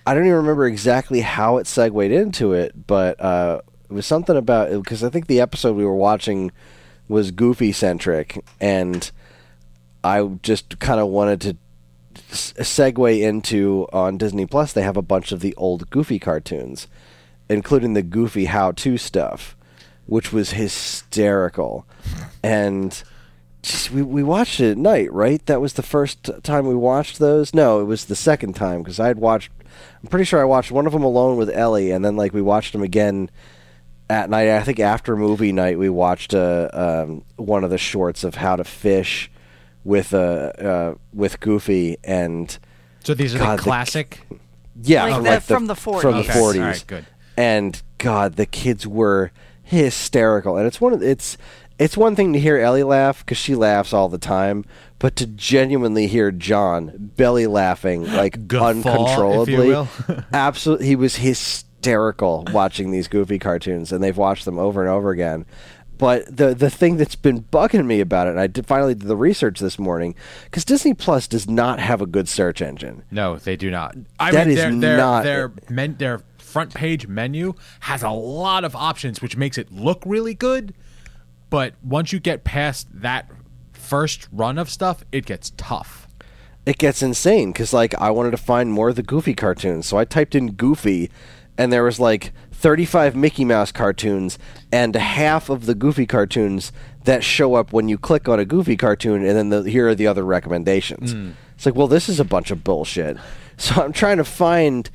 [0.05, 4.35] I don't even remember exactly how it segued into it, but uh, it was something
[4.35, 6.51] about because I think the episode we were watching
[7.07, 9.09] was Goofy centric, and
[10.03, 11.57] I just kind of wanted to
[12.13, 14.73] segue into on Disney Plus.
[14.73, 16.87] They have a bunch of the old Goofy cartoons,
[17.47, 19.55] including the Goofy how-to stuff,
[20.05, 21.85] which was hysterical,
[22.43, 23.03] and
[23.61, 25.45] just, we we watched it at night, right?
[25.45, 27.53] That was the first time we watched those.
[27.53, 29.51] No, it was the second time because I had watched.
[30.01, 32.41] I'm pretty sure I watched one of them alone with Ellie, and then like we
[32.41, 33.29] watched them again
[34.09, 34.49] at night.
[34.49, 38.55] I think after movie night we watched uh, um, one of the shorts of how
[38.55, 39.29] to fish
[39.83, 42.57] with uh, uh with Goofy and
[43.03, 44.21] So these are God, the the- classic.
[44.83, 46.01] yeah, Like from, the- like from the from 40s.
[46.01, 46.55] the Okay, 40s.
[46.55, 47.05] all right, good.
[47.37, 49.31] And God, the kids were
[49.63, 50.57] hysterical.
[50.57, 51.37] And it's one of it's
[51.79, 54.65] it's one thing to hear Ellie laugh because she laughs all the time,
[54.97, 59.87] but to genuinely hear John belly laughing like Guffaw, if you uncontrollably, will.
[60.33, 61.66] absolutely, he was hysterical
[62.53, 65.45] watching these goofy cartoons, and they've watched them over and over again.
[65.97, 69.07] But the the thing that's been bugging me about it, and I did finally did
[69.07, 70.13] the research this morning,
[70.45, 73.03] because Disney Plus does not have a good search engine.
[73.09, 73.95] No, they do not.
[74.19, 78.11] I That mean, is their, their, not- their men, their front page menu has a
[78.11, 80.73] lot of options, which makes it look really good.
[81.49, 83.31] But once you get past that
[83.73, 86.07] first run of stuff, it gets tough.
[86.65, 89.97] it gets insane because like I wanted to find more of the Goofy cartoons, so
[89.97, 91.09] I typed in Goofy,
[91.57, 94.37] and there was like 35 Mickey Mouse cartoons
[94.71, 96.71] and half of the Goofy cartoons
[97.03, 99.95] that show up when you click on a Goofy cartoon, and then the, here are
[99.95, 101.13] the other recommendations.
[101.55, 103.17] It's like, well, this is a bunch of bullshit.
[103.59, 104.87] So I'm trying to find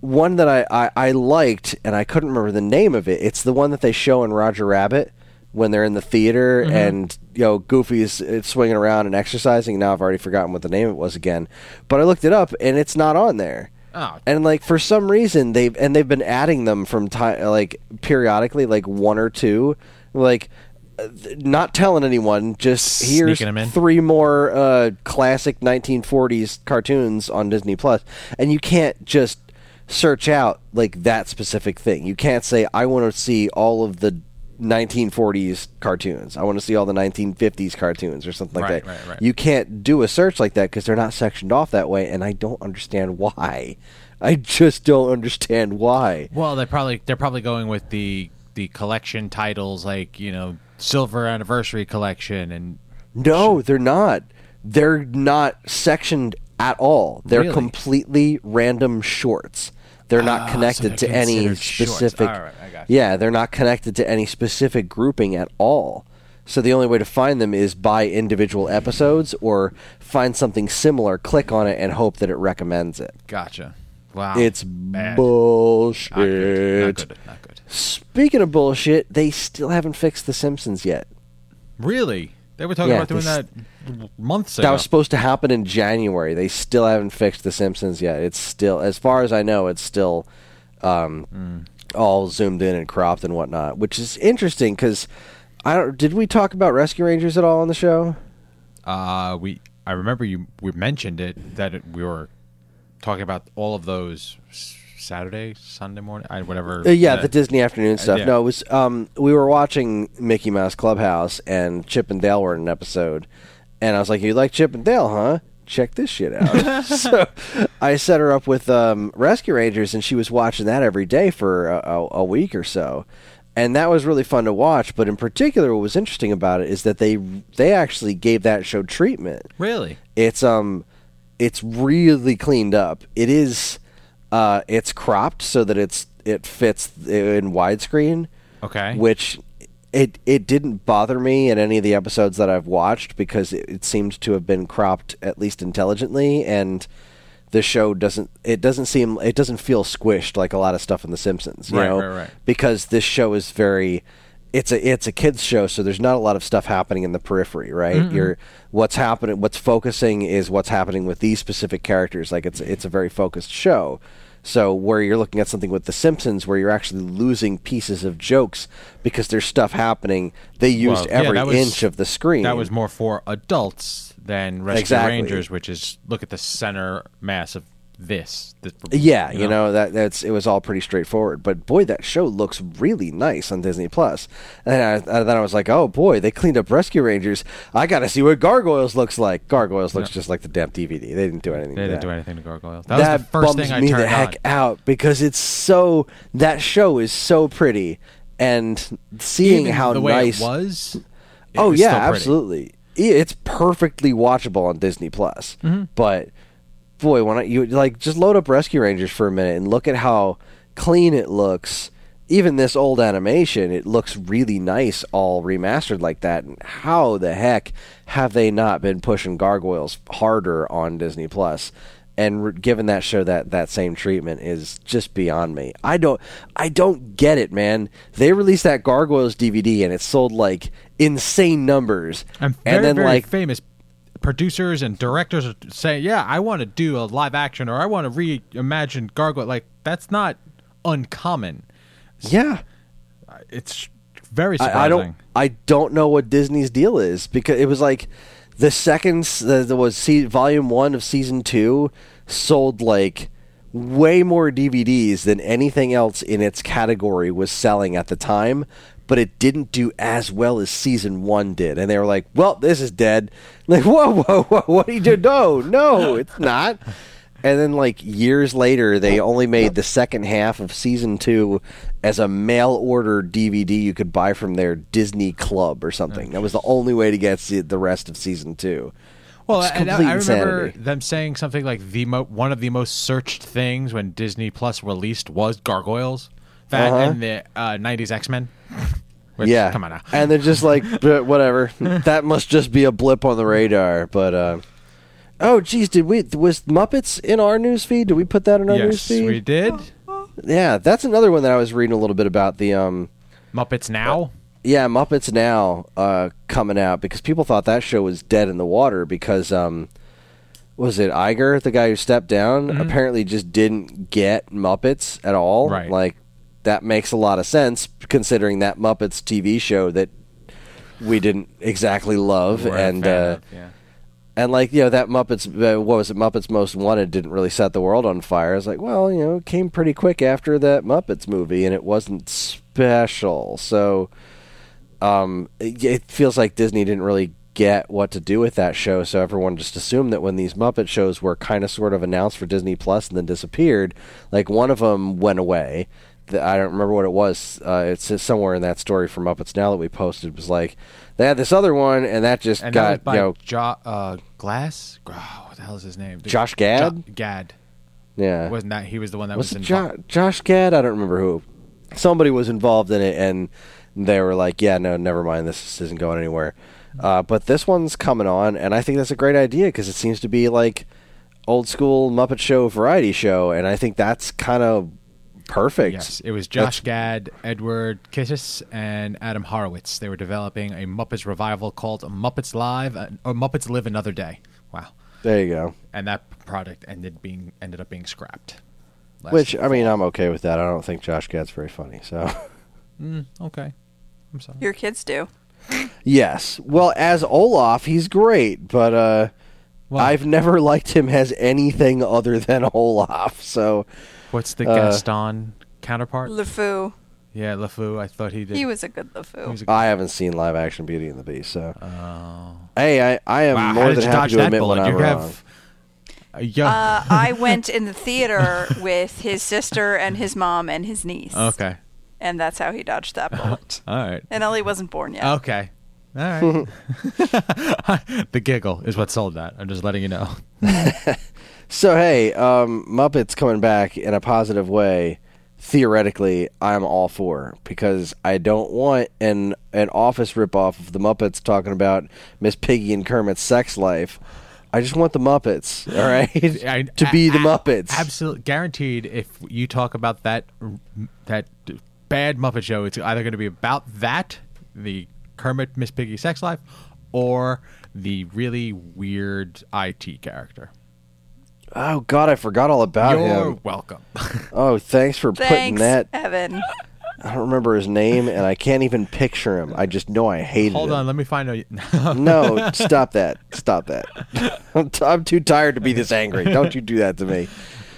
[0.00, 3.20] one that I, I, I liked, and I couldn't remember the name of it.
[3.22, 5.12] It's the one that they show in Roger Rabbit
[5.52, 9.78] when they're in the theater and you know Goofy's uh, swinging around and exercising.
[9.78, 11.46] Now I've already forgotten what the name it was again,
[11.86, 13.70] but I looked it up and it's not on there.
[13.96, 14.18] Oh.
[14.26, 18.66] And like for some reason they've and they've been adding them from time like periodically,
[18.66, 19.76] like one or two,
[20.14, 20.48] like.
[20.98, 23.68] uh, Not telling anyone, just here's Sneaking 'em in.
[23.70, 28.02] three more uh, classic 1940s cartoons on Disney Plus,
[28.38, 29.38] and you can't just
[29.88, 32.06] search out like that specific thing.
[32.06, 34.20] You can't say I want to see all of the
[34.60, 36.36] 1940s cartoons.
[36.36, 38.90] I want to see all the 1950s cartoons or something like Right, that.
[38.90, 39.22] right, right.
[39.22, 42.22] You can't do a search like that because they're not sectioned off that way, and
[42.24, 43.76] I don't understand why.
[44.20, 46.28] I just don't understand why.
[46.32, 51.26] Well, they probably they're probably going with the the collection titles like you know Silver
[51.26, 52.78] Anniversary Collection and
[53.14, 54.22] No, they're not.
[54.64, 57.20] They're not sectioned at all.
[57.26, 57.52] They're Really?
[57.52, 59.70] completely random shorts.
[60.08, 62.28] They're not Ah, so connected they're to any specific.
[62.28, 62.96] All right, I got you.
[62.96, 66.04] yeah, they're not connected to any specific grouping at all.
[66.44, 71.18] So the only way to find them is by individual episodes or find something similar,
[71.18, 73.14] click on it, and hope that it recommends it.
[73.26, 73.74] Gotcha.
[74.14, 75.16] Wow, It's Bad.
[75.16, 76.16] bullshit.
[76.16, 76.98] Not good.
[76.98, 77.18] Not good.
[77.26, 77.60] Not good.
[77.66, 81.08] Speaking of bullshit, they still haven't fixed The Simpsons yet.
[81.80, 82.30] Really?
[82.56, 83.46] They were talking Yeah, about doing that
[84.18, 84.66] months ago.
[84.66, 86.34] That was supposed to happen in January.
[86.34, 88.22] They still haven't fixed The Simpsons yet.
[88.22, 90.26] It's still, as far as I know, it's still
[90.82, 95.06] um, all zoomed in and cropped and whatnot, which is interesting because
[95.64, 95.96] I don't.
[95.98, 98.16] Did we talk about Rescue Rangers at all on the show?
[98.84, 102.28] Uh, we I remember you we mentioned it that it, we were
[103.02, 104.36] talking about all of those
[105.06, 106.82] Saturday, Sunday morning, I, whatever.
[106.86, 108.18] Uh, yeah, uh, the Disney afternoon stuff.
[108.18, 108.24] yeah.
[108.24, 108.64] No, it was.
[108.70, 113.26] Um, we were watching Mickey Mouse Clubhouse, and Chip and Dale were in an episode,
[113.80, 115.38] and I was like, "You like Chip and Dale, huh?
[115.64, 117.26] Check this shit out." so
[117.80, 121.30] I set her up with um, Rescue Rangers, and she was watching that every day
[121.30, 123.06] for a, a, a week or so.
[123.54, 124.94] and that was really fun to watch.
[124.94, 128.66] But in particular, what was interesting about it is that they they actually gave that
[128.66, 129.42] show treatment.
[129.58, 129.98] Really?
[130.14, 130.84] It's um,
[131.38, 133.04] it's really cleaned up.
[133.14, 133.78] It is,
[134.32, 138.26] uh, it's cropped so that it's it fits in widescreen,
[138.62, 138.96] Okay.
[138.96, 139.38] which
[139.92, 143.64] it it didn't bother me in any of the episodes that I've watched because it,
[143.68, 146.86] it seemed to have been cropped at least intelligently and
[147.52, 151.04] the show doesn't it doesn't seem it doesn't feel squished like a lot of stuff
[151.04, 152.30] in the Simpsons, you Right, know, right, right.
[152.44, 154.02] because this show is very
[154.58, 157.12] it's a it's a kids show so there's not a lot of stuff happening in
[157.12, 158.10] the periphery right?
[158.12, 158.38] You're
[158.70, 162.32] what's happening what's focusing is what's happening with these specific characters.
[162.32, 164.00] Like it's it's a very focused show.
[164.42, 168.16] So where you're looking at something with the simpsons where you're actually losing pieces of
[168.16, 168.68] jokes
[169.02, 172.44] because there's stuff happening they used Well, yeah, every was- inch of the screen.
[172.44, 175.12] That was more for adults than Rescue Exactly.
[175.16, 177.64] Rangers, which is look at the center mass of
[177.98, 178.54] this.
[178.62, 181.42] this Yeah, you know, that that's it was all pretty straightforward.
[181.42, 184.28] But boy, that show looks really nice on Disney Plus.
[184.64, 187.44] And I, and then I was like, oh boy, they cleaned up Rescue Rangers.
[187.74, 189.48] I got to see what Gargoyles looks like.
[189.48, 191.00] Gargoyles looks just like the damn DVD.
[191.00, 191.74] They didn't do anything.
[191.74, 192.06] They to didn't that.
[192.06, 192.86] do anything to Gargoyles.
[192.86, 194.50] That, That, was the first bums thing I me turned the heck on.
[194.52, 197.98] out because it's so that show is so pretty
[198.38, 200.96] and seeing Even how the way nice it was.
[200.96, 202.72] it oh was yeah, absolutely.
[202.94, 205.56] It's perfectly watchable on Disney Plus.
[205.62, 205.84] Mm-hmm.
[205.94, 206.28] But
[206.98, 209.88] boy, when I, you like just load up Rescue Rangers for a minute and look
[209.88, 210.38] at how
[210.74, 211.90] clean it looks.
[212.28, 216.42] Even this old animation, it looks really nice, all remastered like that.
[216.42, 217.72] And how the heck
[218.06, 221.70] have they not been pushing Gargoyles harder on Disney Plus?
[222.18, 225.72] And re- given that show that that same treatment is just beyond me.
[225.84, 226.20] I don't,
[226.56, 227.90] I don't get it, man.
[228.14, 232.96] They released that Gargoyles DVD and it sold like insane numbers, And very, and then
[232.96, 233.60] very like famous
[234.26, 237.86] producers and directors are saying, "Yeah, I want to do a live action or I
[237.86, 240.36] want to reimagine Gargoyle." Like that's not
[240.84, 241.62] uncommon.
[242.18, 242.62] yeah,
[243.50, 243.88] It's
[244.32, 244.80] very surprising.
[244.80, 248.08] I, I don't I don't know what Disney's deal is because it was like
[248.58, 251.92] the second the was se- volume 1 of season 2
[252.26, 253.30] sold like
[253.72, 258.64] way more DVDs than anything else in its category was selling at the time
[259.06, 262.54] but it didn't do as well as season 1 did and they were like well
[262.56, 263.30] this is dead
[263.66, 266.78] like whoa whoa whoa what do you do no no it's not
[267.42, 271.60] and then, like years later, they only made the second half of season two
[272.02, 276.30] as a mail order DVD you could buy from their Disney Club or something.
[276.30, 278.92] That was the only way to get the rest of season two.
[279.46, 280.12] Well, I, I remember
[280.66, 280.78] insanity.
[280.78, 284.82] them saying something like the mo- one of the most searched things when Disney Plus
[284.82, 286.30] released was Gargoyles,
[286.70, 287.10] that Uh-huh.
[287.12, 288.48] and the uh, '90s X Men.
[289.44, 290.00] Yeah, come on now.
[290.12, 291.70] And they're just like, whatever.
[291.80, 294.06] that must just be a blip on the radar.
[294.06, 294.58] But uh,
[295.40, 298.08] oh, geez, did we was Muppets in our news feed?
[298.08, 299.26] Did we put that in our news yes, feed?
[299.26, 299.74] we did.
[300.44, 303.08] Yeah, that's another one that I was reading a little bit about the um.
[303.54, 304.32] Muppets Now.
[304.62, 308.66] Yeah, Muppets Now uh, coming out because people thought that show was dead in the
[308.66, 309.88] water because um,
[310.76, 312.80] was it Iger, the guy who stepped down, Mm-hmm.
[312.80, 315.70] apparently just didn't get Muppets at all.
[315.70, 315.88] Right.
[315.90, 316.16] Like
[316.66, 320.10] that makes a lot of sense considering that Muppets TV show that
[321.00, 323.70] we didn't exactly love We're and uh, of, yeah.
[324.34, 327.50] and like you know that Muppets uh, what was it Muppets Most Wanted didn't really
[327.50, 328.52] set the world on fire.
[328.52, 331.72] I was like, well, you know, it came pretty quick after that Muppets movie, and
[331.72, 333.56] it wasn't special.
[333.58, 334.10] So,
[335.00, 339.02] um, it, it feels like Disney didn't really get what to do with that show.
[339.02, 342.36] So everyone just assumed that when these Muppet shows were kind of sort of announced
[342.36, 343.94] for Disney Plus and then disappeared,
[344.30, 345.88] like one of them went away.
[346.28, 347.60] The, I don't remember what it was.
[347.64, 350.34] Uh, it's somewhere in that story from Muppets Now that we posted.
[350.36, 350.76] Was like
[351.16, 353.76] they had this other one, and that just And that got by you know jo-
[353.84, 354.98] uh, Glass.
[355.06, 356.18] Oh, what the hell is his name?
[356.18, 357.04] The- Josh Gad?
[357.06, 357.54] Jo- Gad.
[358.16, 360.74] yeah Wasn't that he was the one that was, was jo- Josh Gad?
[360.74, 361.42] I don't remember who.
[361.94, 363.48] Somebody was involved in it, and
[363.94, 365.46] they were like, "Yeah, no, never mind.
[365.46, 366.54] This isn't going anywhere."
[366.98, 369.92] Uh, but this one's coming on, and I think that's a great idea because it
[369.92, 370.86] seems to be like
[371.46, 374.90] old school Muppet Show variety show, and I think that's kind of
[375.48, 375.94] perfect.
[375.94, 379.98] Yes, it was Josh That's- Gad, Edward Kitsis, and Adam Horowitz.
[379.98, 384.40] They were developing a Muppets revival called Muppets Live uh, or Muppets Live Another Day.
[384.72, 384.88] Wow,
[385.22, 385.74] There you go.
[385.92, 388.60] and that product ended being ended up being scrapped.
[389.30, 389.86] Which I mean.
[389.86, 390.60] I'm okay with that.
[390.60, 392.00] I don't think Josh Gad's very funny.
[392.02, 392.30] So
[393.02, 393.72] Mm, okay,
[394.32, 394.58] I'm sorry.
[394.60, 395.28] Your kids do.
[396.04, 399.28] yes, well, as Olaf, he's great, but uh,
[399.90, 403.42] Well- I've never liked him as anything other than Olaf.
[403.42, 403.84] So
[404.36, 406.30] What's the uh, Gaston counterpart?
[406.30, 406.92] LeFou.
[407.32, 407.98] yeah, LeFou.
[407.98, 408.56] I thought he did.
[408.56, 409.50] He was a good he LeFou.
[409.50, 411.50] was a- I haven't seen live action Beauty and the Beast.
[411.52, 412.56] So Oh.
[412.76, 414.76] hey, I, I am wow, more than did you happy to admit bullet?
[414.78, 415.20] when I'm you wrong.
[415.22, 415.44] have.
[416.34, 416.68] Uh, yeah.
[416.68, 421.34] Uh, I went in the theater with his sister and his mom and his niece.
[421.36, 421.78] okay.
[422.20, 423.80] and that's how he dodged that bullet.
[423.88, 424.22] All right.
[424.30, 425.24] and Ellie wasn't born yet.
[425.24, 425.70] Okay.
[426.16, 426.66] All right.
[428.32, 429.54] the giggle is what sold that.
[429.58, 430.28] I'm just letting you know.
[431.68, 435.18] So hey, um, Muppets coming back in a positive way.
[435.58, 441.42] Theoretically, I'm all for because I don't want an an office ripoff of the Muppets
[441.42, 442.04] talking about
[442.40, 444.20] Miss Piggy and Kermit's sex life.
[444.72, 446.30] I just want the Muppets, all right,
[446.66, 447.98] I- to be the Muppets.
[447.98, 449.06] Absolutely guaranteed.
[449.06, 450.44] If you talk about that
[451.24, 451.46] that
[452.08, 454.38] bad Muppet show, it's either going to be about that,
[454.74, 456.60] the Kermit Miss Piggy sex life,
[457.12, 457.60] or
[457.94, 460.70] the really weird IT character.
[461.78, 463.60] Oh God, I forgot all about You're him.
[463.62, 464.02] welcome.
[464.52, 466.08] Oh, thanks for putting that.
[466.14, 466.62] Evan.
[467.22, 469.74] I don't remember his name, and I can't even picture him.
[469.76, 470.90] I just know I hated Hold him.
[470.90, 472.16] Hold on, let me find out.
[472.16, 473.36] No, stop that.
[473.52, 474.06] Stop that.
[474.74, 476.44] I'm, t- I'm too tired to be this angry.
[476.44, 477.48] Don't you do that to me.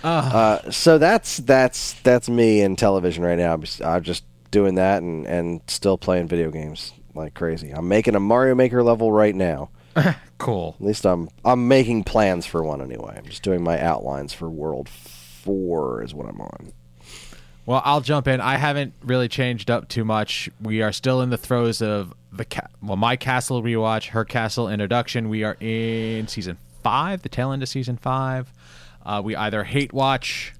[0.02, 3.52] Uh, so that's that's that's me in television right now.
[3.84, 7.70] I'm just doing that and, and still playing video games like crazy.
[7.70, 9.70] I'm making a Mario Maker level right now.
[10.38, 10.76] cool.
[10.80, 13.14] At least I'm I'm making plans for one anyway.
[13.16, 16.72] I'm just doing my outlines for World Four is what I'm on.
[17.66, 18.40] Well, I'll jump in.
[18.40, 20.48] I haven't really changed up too much.
[20.62, 24.68] We are still in the throes of the ca- well, my castle rewatch, her castle
[24.68, 25.28] introduction.
[25.28, 28.52] We are in season five, the tail end of season five.
[29.04, 30.54] Uh, we either hate watch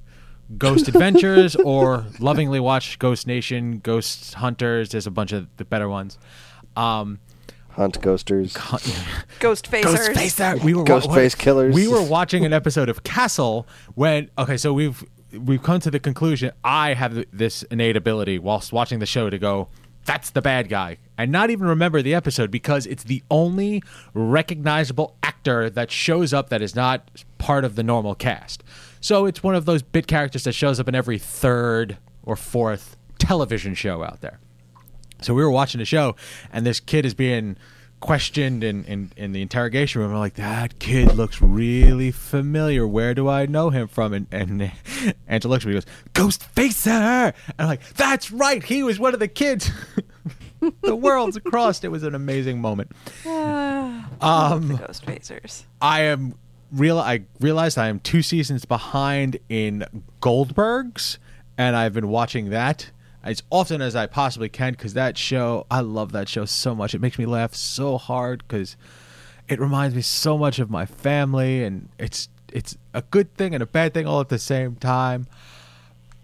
[0.59, 4.91] Ghost Adventures or lovingly watch Ghost Nation, Ghost Hunters.
[4.91, 6.19] There's a bunch of the better ones.
[6.77, 7.21] Um,
[7.79, 8.55] Hunt Ghosters.
[9.39, 9.83] Ghost facers.
[10.15, 10.65] Ghostface.
[10.65, 11.73] We were Ghostface killers.
[11.73, 16.01] We were watching an episode of Castle when okay, so we've we've come to the
[16.01, 16.51] conclusion.
[16.65, 19.69] I have this innate ability whilst watching the show to go,
[20.07, 23.81] "That's the bad guy," and not even remember the episode because it's the only
[24.13, 27.09] recognizable actor that shows up that is not
[27.39, 28.65] part of the normal cast.
[29.01, 32.97] So it's one of those bit characters that shows up in every third or fourth
[33.21, 34.41] television show out there.
[35.21, 36.17] So we were watching the show,
[36.53, 37.57] and this kid is being
[38.01, 40.13] questioned in, in, in the interrogation room.
[40.13, 42.87] I'm like, that kid looks really familiar.
[42.87, 44.13] Where do I know him from?
[44.13, 44.71] And, and
[45.29, 46.91] Angela looks at me and goes, Ghost Facer!
[46.91, 48.63] And I'm like, that's right.
[48.63, 49.71] He was one of the kids.
[50.83, 51.83] the world's across.
[51.85, 52.93] It was an amazing moment.
[53.27, 55.65] um, Ghost facers.
[55.81, 56.35] I am
[56.73, 56.99] real.
[56.99, 59.85] I realized I am two seasons behind in
[60.21, 61.19] Goldbergs,
[61.57, 62.91] and I've been watching that
[63.23, 65.67] as often as I possibly can because that show.
[65.71, 66.95] I love that show so much.
[66.95, 68.77] It makes me laugh so hard because
[69.49, 73.63] it reminds me so much of my family, and it's it's a good thing and
[73.63, 75.27] a bad thing all at the same time.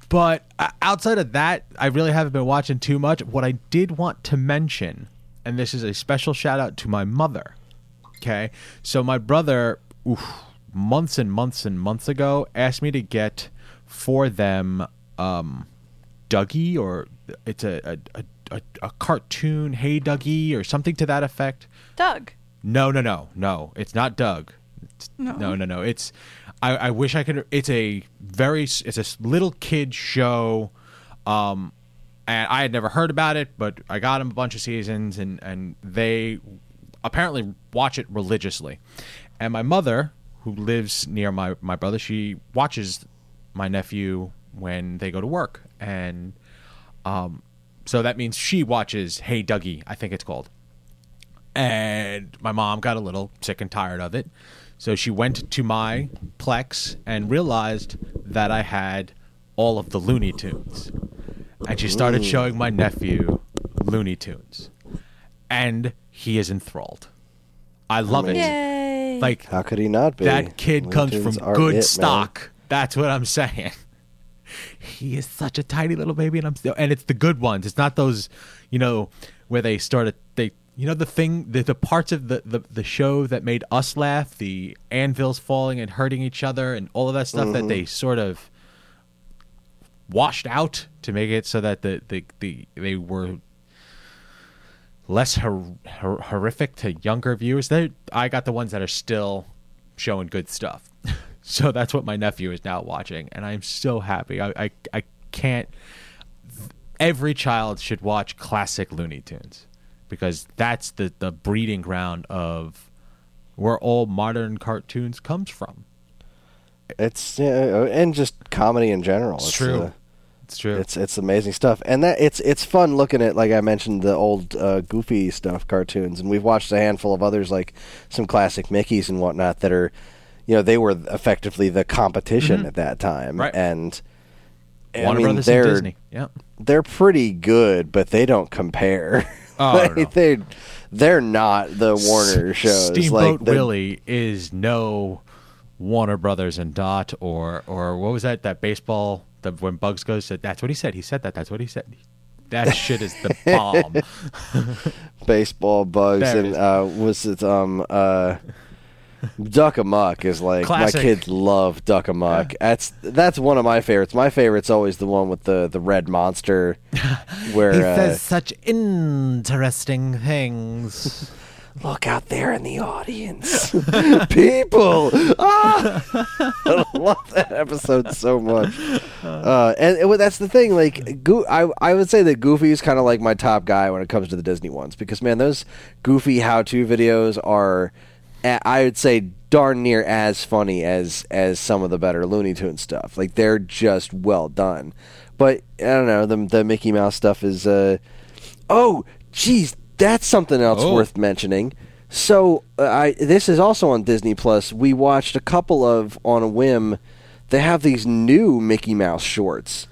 [0.09, 3.23] But uh, outside of that, I really haven't been watching too much.
[3.23, 5.09] What I did want to mention,
[5.45, 7.57] and this is a special shout out to my mother.
[8.19, 8.51] Okay.
[8.83, 10.25] So my brother, oof,
[10.73, 13.49] months and months and months ago, asked me to get
[13.87, 14.87] for them
[15.19, 15.67] um,
[16.35, 17.07] Duggee, or
[17.47, 21.69] it's a, a, a, a, cartoon, Hey Duggee, or something to that effect.
[21.95, 22.33] Doug.
[22.63, 23.73] No, no, no, no.
[23.77, 24.53] It's not Doug.
[24.83, 25.33] It's, no.
[25.37, 26.13] no, no, It's.
[26.61, 27.47] I, I wish I could.
[27.51, 28.65] It's a very.
[28.65, 30.71] It's a little kid show,
[31.25, 31.73] um,
[32.27, 35.19] and I had never heard about it, but I got them a bunch of seasons,
[35.19, 36.41] and and they
[37.05, 38.81] apparently watch it religiously.
[39.39, 43.05] And my mother, who lives near my my brother, she watches
[43.53, 46.33] my nephew when they go to work, and
[47.05, 47.43] um,
[47.85, 50.49] so that means she watches Hey Duggee, I think it's called
[51.55, 54.29] and my mom got a little sick and tired of it.
[54.79, 56.09] So she went to my
[56.39, 59.13] Plex and realized that I had
[59.57, 60.91] all of the Looney Tunes.
[61.69, 63.41] And she started showing my nephew
[63.85, 64.71] Looney Tunes.
[65.49, 67.09] And he is enthralled.
[67.89, 68.37] I love it.
[68.37, 69.21] Yay.
[69.21, 70.25] Like How could he not be?
[70.25, 71.83] that kid Looney comes Tunes from good it, man.
[71.83, 72.51] stock.
[72.69, 73.73] That's what I'm saying.
[74.79, 77.67] He is such a tiny little baby, and I'm still, and it's the good ones.
[77.67, 78.29] It's not those,
[78.71, 79.09] you know,
[79.49, 82.83] where they started they, you know, the thing, the, the parts of the, the the
[82.85, 87.15] show that made us laugh, the anvils falling and hurting each other, and all of
[87.15, 87.53] that stuff Mm-hmm.
[87.53, 88.51] that they sort of
[90.11, 93.39] washed out to make it so that the the, the they were
[95.07, 97.69] less hor- hor- horrific to younger viewers.
[97.69, 99.47] They, I got the ones that are still
[99.97, 100.91] showing good stuff.
[101.47, 104.41] so that's what my nephew is now watching, and I'm so happy.
[104.41, 105.69] I, I, I can't.
[106.99, 109.67] Every child should watch classic Looney Tunes
[110.09, 112.91] because that's the, the breeding ground of
[113.57, 115.85] where all modern cartoons comes from.
[116.99, 119.37] It's yeah, and just comedy in general.
[119.37, 119.81] It's true.
[119.81, 119.91] uh,
[120.45, 120.77] It's true.
[120.77, 124.15] It's it's amazing stuff, and that it's it's fun looking at like I mentioned the
[124.15, 127.75] old uh, Goofy stuff cartoons, and we've watched a handful of others like
[128.09, 129.93] some classic Mickey's and whatnot that are,
[130.47, 133.41] you know, they were effectively the competition at that time, Mm-hmm.
[133.41, 133.55] Right.
[133.55, 134.03] and
[134.95, 135.97] I Warner mean, Brothers they're Disney.
[136.13, 136.31] Yep.
[136.61, 139.29] they're pretty good, but they don't compare.
[139.59, 140.45] Oh, Like, no.
[140.93, 142.87] they're not the Warner shows.
[142.89, 145.21] Steamboat like Willie is no
[145.79, 150.25] Warner Brothers and Dot or or what was that that baseball the when Bugs goes
[150.25, 151.85] said that's what he said he said that that's what he said
[152.51, 153.97] that shit is the bomb
[155.27, 158.37] baseball bugs There and uh was it um uh
[159.43, 160.97] Duck Amuck is like Classic.
[160.97, 162.55] my kids love Duck Amuck.
[162.61, 164.15] That's that's one of my favorites.
[164.15, 166.77] My favorite's always the one with the the red monster
[167.53, 171.31] where uh, says such interesting things
[171.83, 173.71] look out there in the audience.
[174.31, 175.11] People.
[175.39, 176.05] Ah!
[176.67, 178.73] I love that episode so much.
[179.23, 180.75] Uh, and that's the thing.
[180.75, 183.91] Like, Go- I, I would say that Goofy is kind of like my top guy
[183.91, 185.65] when it comes to the Disney ones because, man, those
[186.03, 187.93] Goofy how to videos are,
[188.45, 189.21] I would say,
[189.51, 193.17] darn near as funny as as some of the better Looney Tunes stuff.
[193.17, 194.93] Like, they're just well done.
[195.39, 196.27] But I don't know.
[196.27, 197.67] The the Mickey Mouse stuff is.
[197.67, 197.99] Uh,
[198.71, 200.95] oh, geez, that's something else Oh.
[200.95, 201.73] worth mentioning.
[202.09, 204.73] So, uh, I this is also on Disney Plus.
[204.73, 206.99] We watched a couple of on a whim.
[207.49, 209.89] They have these new Mickey Mouse shorts.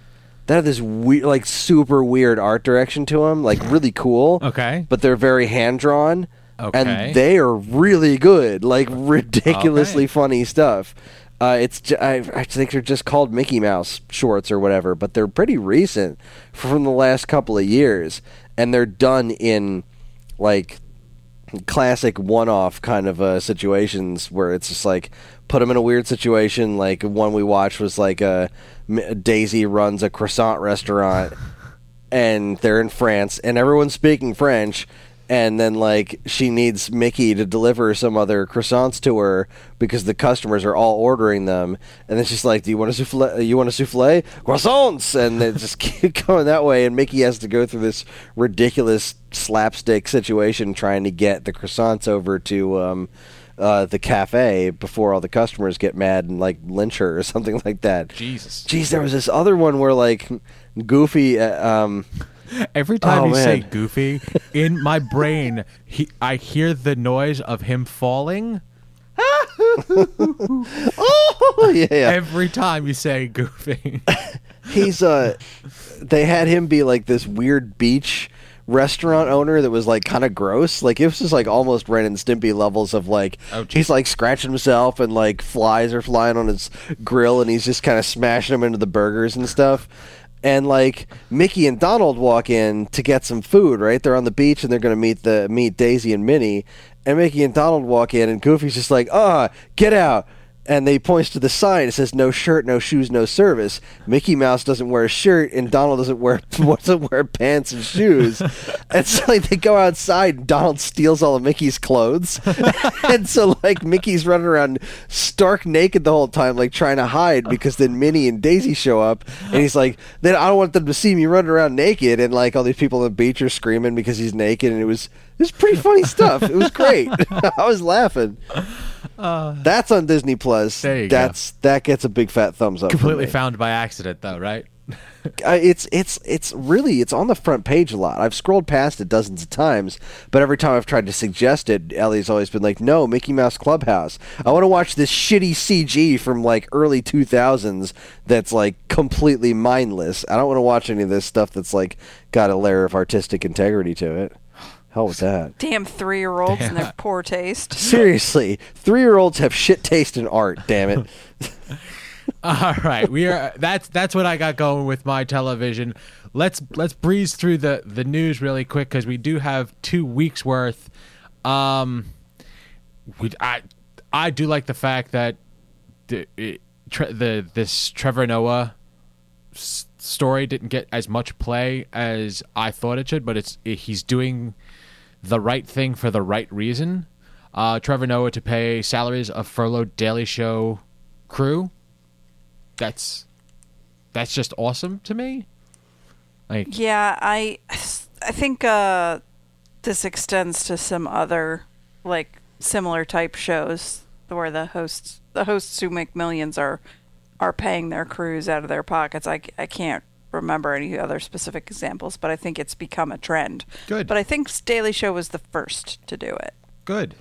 [0.47, 4.39] They have this weird, like super weird art direction to them, like really cool.
[4.43, 4.87] Okay.
[4.89, 6.27] but they're very hand drawn.
[6.61, 6.79] Okay.
[6.79, 10.13] and they are really good, like ridiculously Okay.
[10.13, 10.95] funny stuff.
[11.41, 15.15] Uh, it's ju- I, I think they're just called Mickey Mouse shorts or whatever, but
[15.15, 16.21] they're pretty recent
[16.53, 18.23] from the last couple of years,
[18.57, 19.83] and they're done in
[20.39, 20.79] like
[21.67, 25.11] classic one-off kind of uh, situations where it's just like
[25.49, 26.77] put them in a weird situation.
[26.79, 28.49] Like one we watched was like a
[29.21, 31.33] Daisy runs a croissant restaurant,
[32.13, 34.87] and they're in France, and everyone's speaking French.
[35.33, 40.13] And then, like, she needs Mickey to deliver some other croissants to her because the
[40.13, 41.79] customers are all ordering them.
[42.07, 43.41] And then she's like, "Do you want a souffle?
[43.41, 44.23] You want a souffle?
[44.45, 46.85] Croissants!" And they just keep going that way.
[46.85, 48.05] And Mickey has to go through this
[48.37, 53.09] ridiculous slapstick situation trying to get the croissants over to um,
[53.57, 57.63] uh, the cafe before all the customers get mad and like lynch her or something
[57.65, 58.11] like that.
[58.11, 58.67] Jesus.
[58.69, 60.29] Jeez, there was this other one where like
[60.85, 61.41] Goofy.
[61.41, 62.05] Uh, um,
[62.75, 63.61] Every time Oh, you say.
[63.61, 64.21] Goofy,
[64.53, 68.61] in my brain, he, I hear the noise of him falling.
[70.99, 72.11] oh yeah, yeah.
[72.11, 74.01] Every time you say Goofy,
[74.71, 75.37] He's uh,
[76.01, 78.31] they had him be like this weird beach
[78.69, 80.83] restaurant owner that was like kind of gross.
[80.83, 84.07] Like it was just like almost Ren and Stimpy levels of like Oh, he's like
[84.07, 86.71] scratching himself and like flies are flying on his
[87.05, 89.89] grill and he's just kind of smashing them into the burgers and stuff.
[90.43, 94.03] And like Mickey and Donald walk in to get some food, right?
[94.03, 96.65] They're on the beach and they're going to meet the meet Daisy and Minnie.
[97.07, 100.27] And Mickey and Donald walk in and Goofy's just like, "Ah, get out."
[100.67, 101.89] And they points to the sign.
[101.89, 103.81] It says no shirt, no shoes, no service.
[104.07, 108.41] Mickey Mouse doesn't wear a shirt, and Donald doesn't wear doesn't wear pants and shoes.
[108.91, 112.41] and so like they go outside, and Donald steals all of Mickey's clothes,
[113.05, 117.49] and so like Mickey's running around stark naked the whole time, like trying to hide
[117.49, 120.87] because then Minnie and Daisy show up, and he's like, then I don't want them
[120.87, 123.49] to see me running around naked, and like all these people on the beach are
[123.49, 126.45] screaming because he's naked, and it was it was pretty funny stuff.
[126.45, 127.09] It was great.
[127.59, 128.37] I was laughing.
[129.19, 130.81] That's on Disney Plus.
[130.83, 131.17] There you go.
[131.17, 132.91] That's that gets a big fat thumbs up.
[132.91, 134.67] completely found by accident, though, right?
[135.47, 138.19] Uh, it's it's it's really it's on the front page a lot.
[138.19, 140.01] I've scrolled past it dozens of times,
[140.33, 143.57] but every time I've tried to suggest it, Ellie's always been like, "No, Mickey Mouse
[143.57, 144.19] Clubhouse.
[144.45, 147.93] I want to watch this shitty CG from like early 2000s
[148.27, 150.25] that's like completely mindless.
[150.29, 151.97] I don't want to watch any of this stuff that's like
[152.33, 154.33] got a layer of artistic integrity to it.
[154.93, 155.59] Hell with that.
[155.59, 157.73] Damn three year olds and their poor taste.
[157.79, 160.61] Seriously, three year olds have shit taste in art.
[160.67, 161.07] Damn it.
[162.45, 163.53] All right, we are.
[163.57, 165.95] That's that's what I got going with my television.
[166.35, 170.45] Let's let's breeze through the the news really quick because we do have two weeks
[170.45, 170.91] worth.
[171.45, 172.07] Um,
[173.19, 173.63] we I
[174.13, 175.37] I do like the fact that
[176.09, 178.75] the it, tre- the this Trevor Noah
[179.55, 183.79] s- story didn't get as much play as I thought it should, but it's it,
[183.81, 184.55] he's doing
[185.23, 187.07] the right thing for the right reason.
[187.55, 190.81] Uh, Trevor Noah to pay salaries of furloughed Daily Show
[191.29, 191.71] crew.
[192.77, 193.27] That's
[194.13, 195.47] that's just awesome to me.
[196.49, 199.21] Like Yeah, I I think uh,
[199.83, 201.65] this extends to some other
[202.05, 206.81] like similar type shows where the hosts the hosts who make millions are
[207.41, 209.27] are paying their crews out of their pockets.
[209.27, 213.65] I, I can't remember any other specific examples, but I think it's become a trend.
[213.87, 214.07] Good.
[214.07, 216.55] But I think Daily Show was the first to do it.
[216.85, 217.15] good.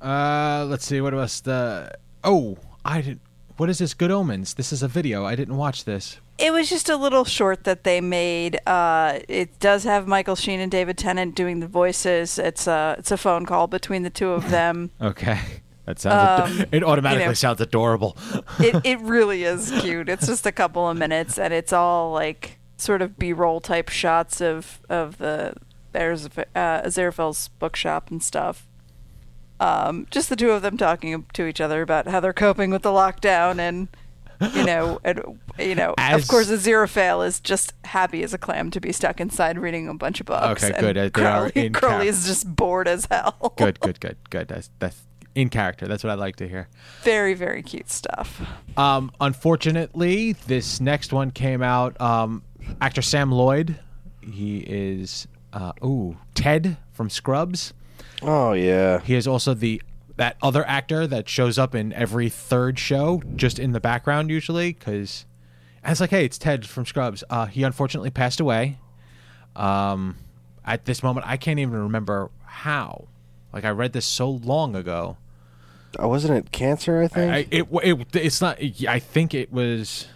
[0.00, 1.92] Uh, let's see what was the.
[2.22, 3.20] Oh, I did.
[3.56, 3.94] What is this?
[3.94, 4.54] Good Omens.
[4.54, 5.24] This is a video.
[5.24, 6.20] I didn't watch this.
[6.38, 8.60] It was just a little short that they made.
[8.64, 12.38] Uh, it does have Michael Sheen and David Tennant doing the voices.
[12.38, 14.92] It's a it's a phone call between the two of them.
[15.00, 15.40] Okay.
[15.88, 16.60] That sounds.
[16.60, 17.34] Um, it automatically you know.
[17.34, 18.16] sounds adorable.
[18.60, 20.10] it it really is cute.
[20.10, 24.42] It's just a couple of minutes, and it's all like sort of B-roll type shots
[24.42, 25.54] of of the
[25.92, 28.66] there's uh, Aziraphale's bookshop and stuff.
[29.60, 32.82] Um, just the two of them talking to each other about how they're coping with
[32.82, 33.88] the lockdown, and
[34.54, 38.70] you know, and you know, As- of course, Aziraphale is just happy as a clam
[38.72, 40.62] to be stuck inside reading a bunch of books.
[40.62, 40.98] Okay, and good.
[40.98, 43.54] Uh, Crowley, Crowley is just bored as hell.
[43.56, 44.48] good, good, good, good.
[44.48, 45.86] That's that's in character.
[45.86, 46.68] That's what I like to hear.
[47.02, 48.40] very very cute stuff.
[48.76, 52.00] Um, unfortunately, this next one came out.
[52.00, 52.42] Um,
[52.80, 53.78] actor Sam Lloyd,
[54.20, 57.72] he is uh, ooh Ted from Scrubs.
[58.22, 59.00] Oh yeah.
[59.00, 59.80] He is also the
[60.16, 64.72] that other actor that shows up in every third show, just in the background usually,
[64.72, 65.26] because
[65.84, 67.22] it's like, hey, it's Ted from Scrubs.
[67.30, 68.78] Uh, he unfortunately passed away.
[69.54, 70.16] Um,
[70.64, 73.06] at this moment, I can't even remember how.
[73.52, 75.16] Like I read this so long ago.
[75.98, 77.02] Oh, wasn't it cancer?
[77.02, 77.32] I think.
[77.32, 78.58] I, it, it it's not.
[78.86, 80.06] I think it was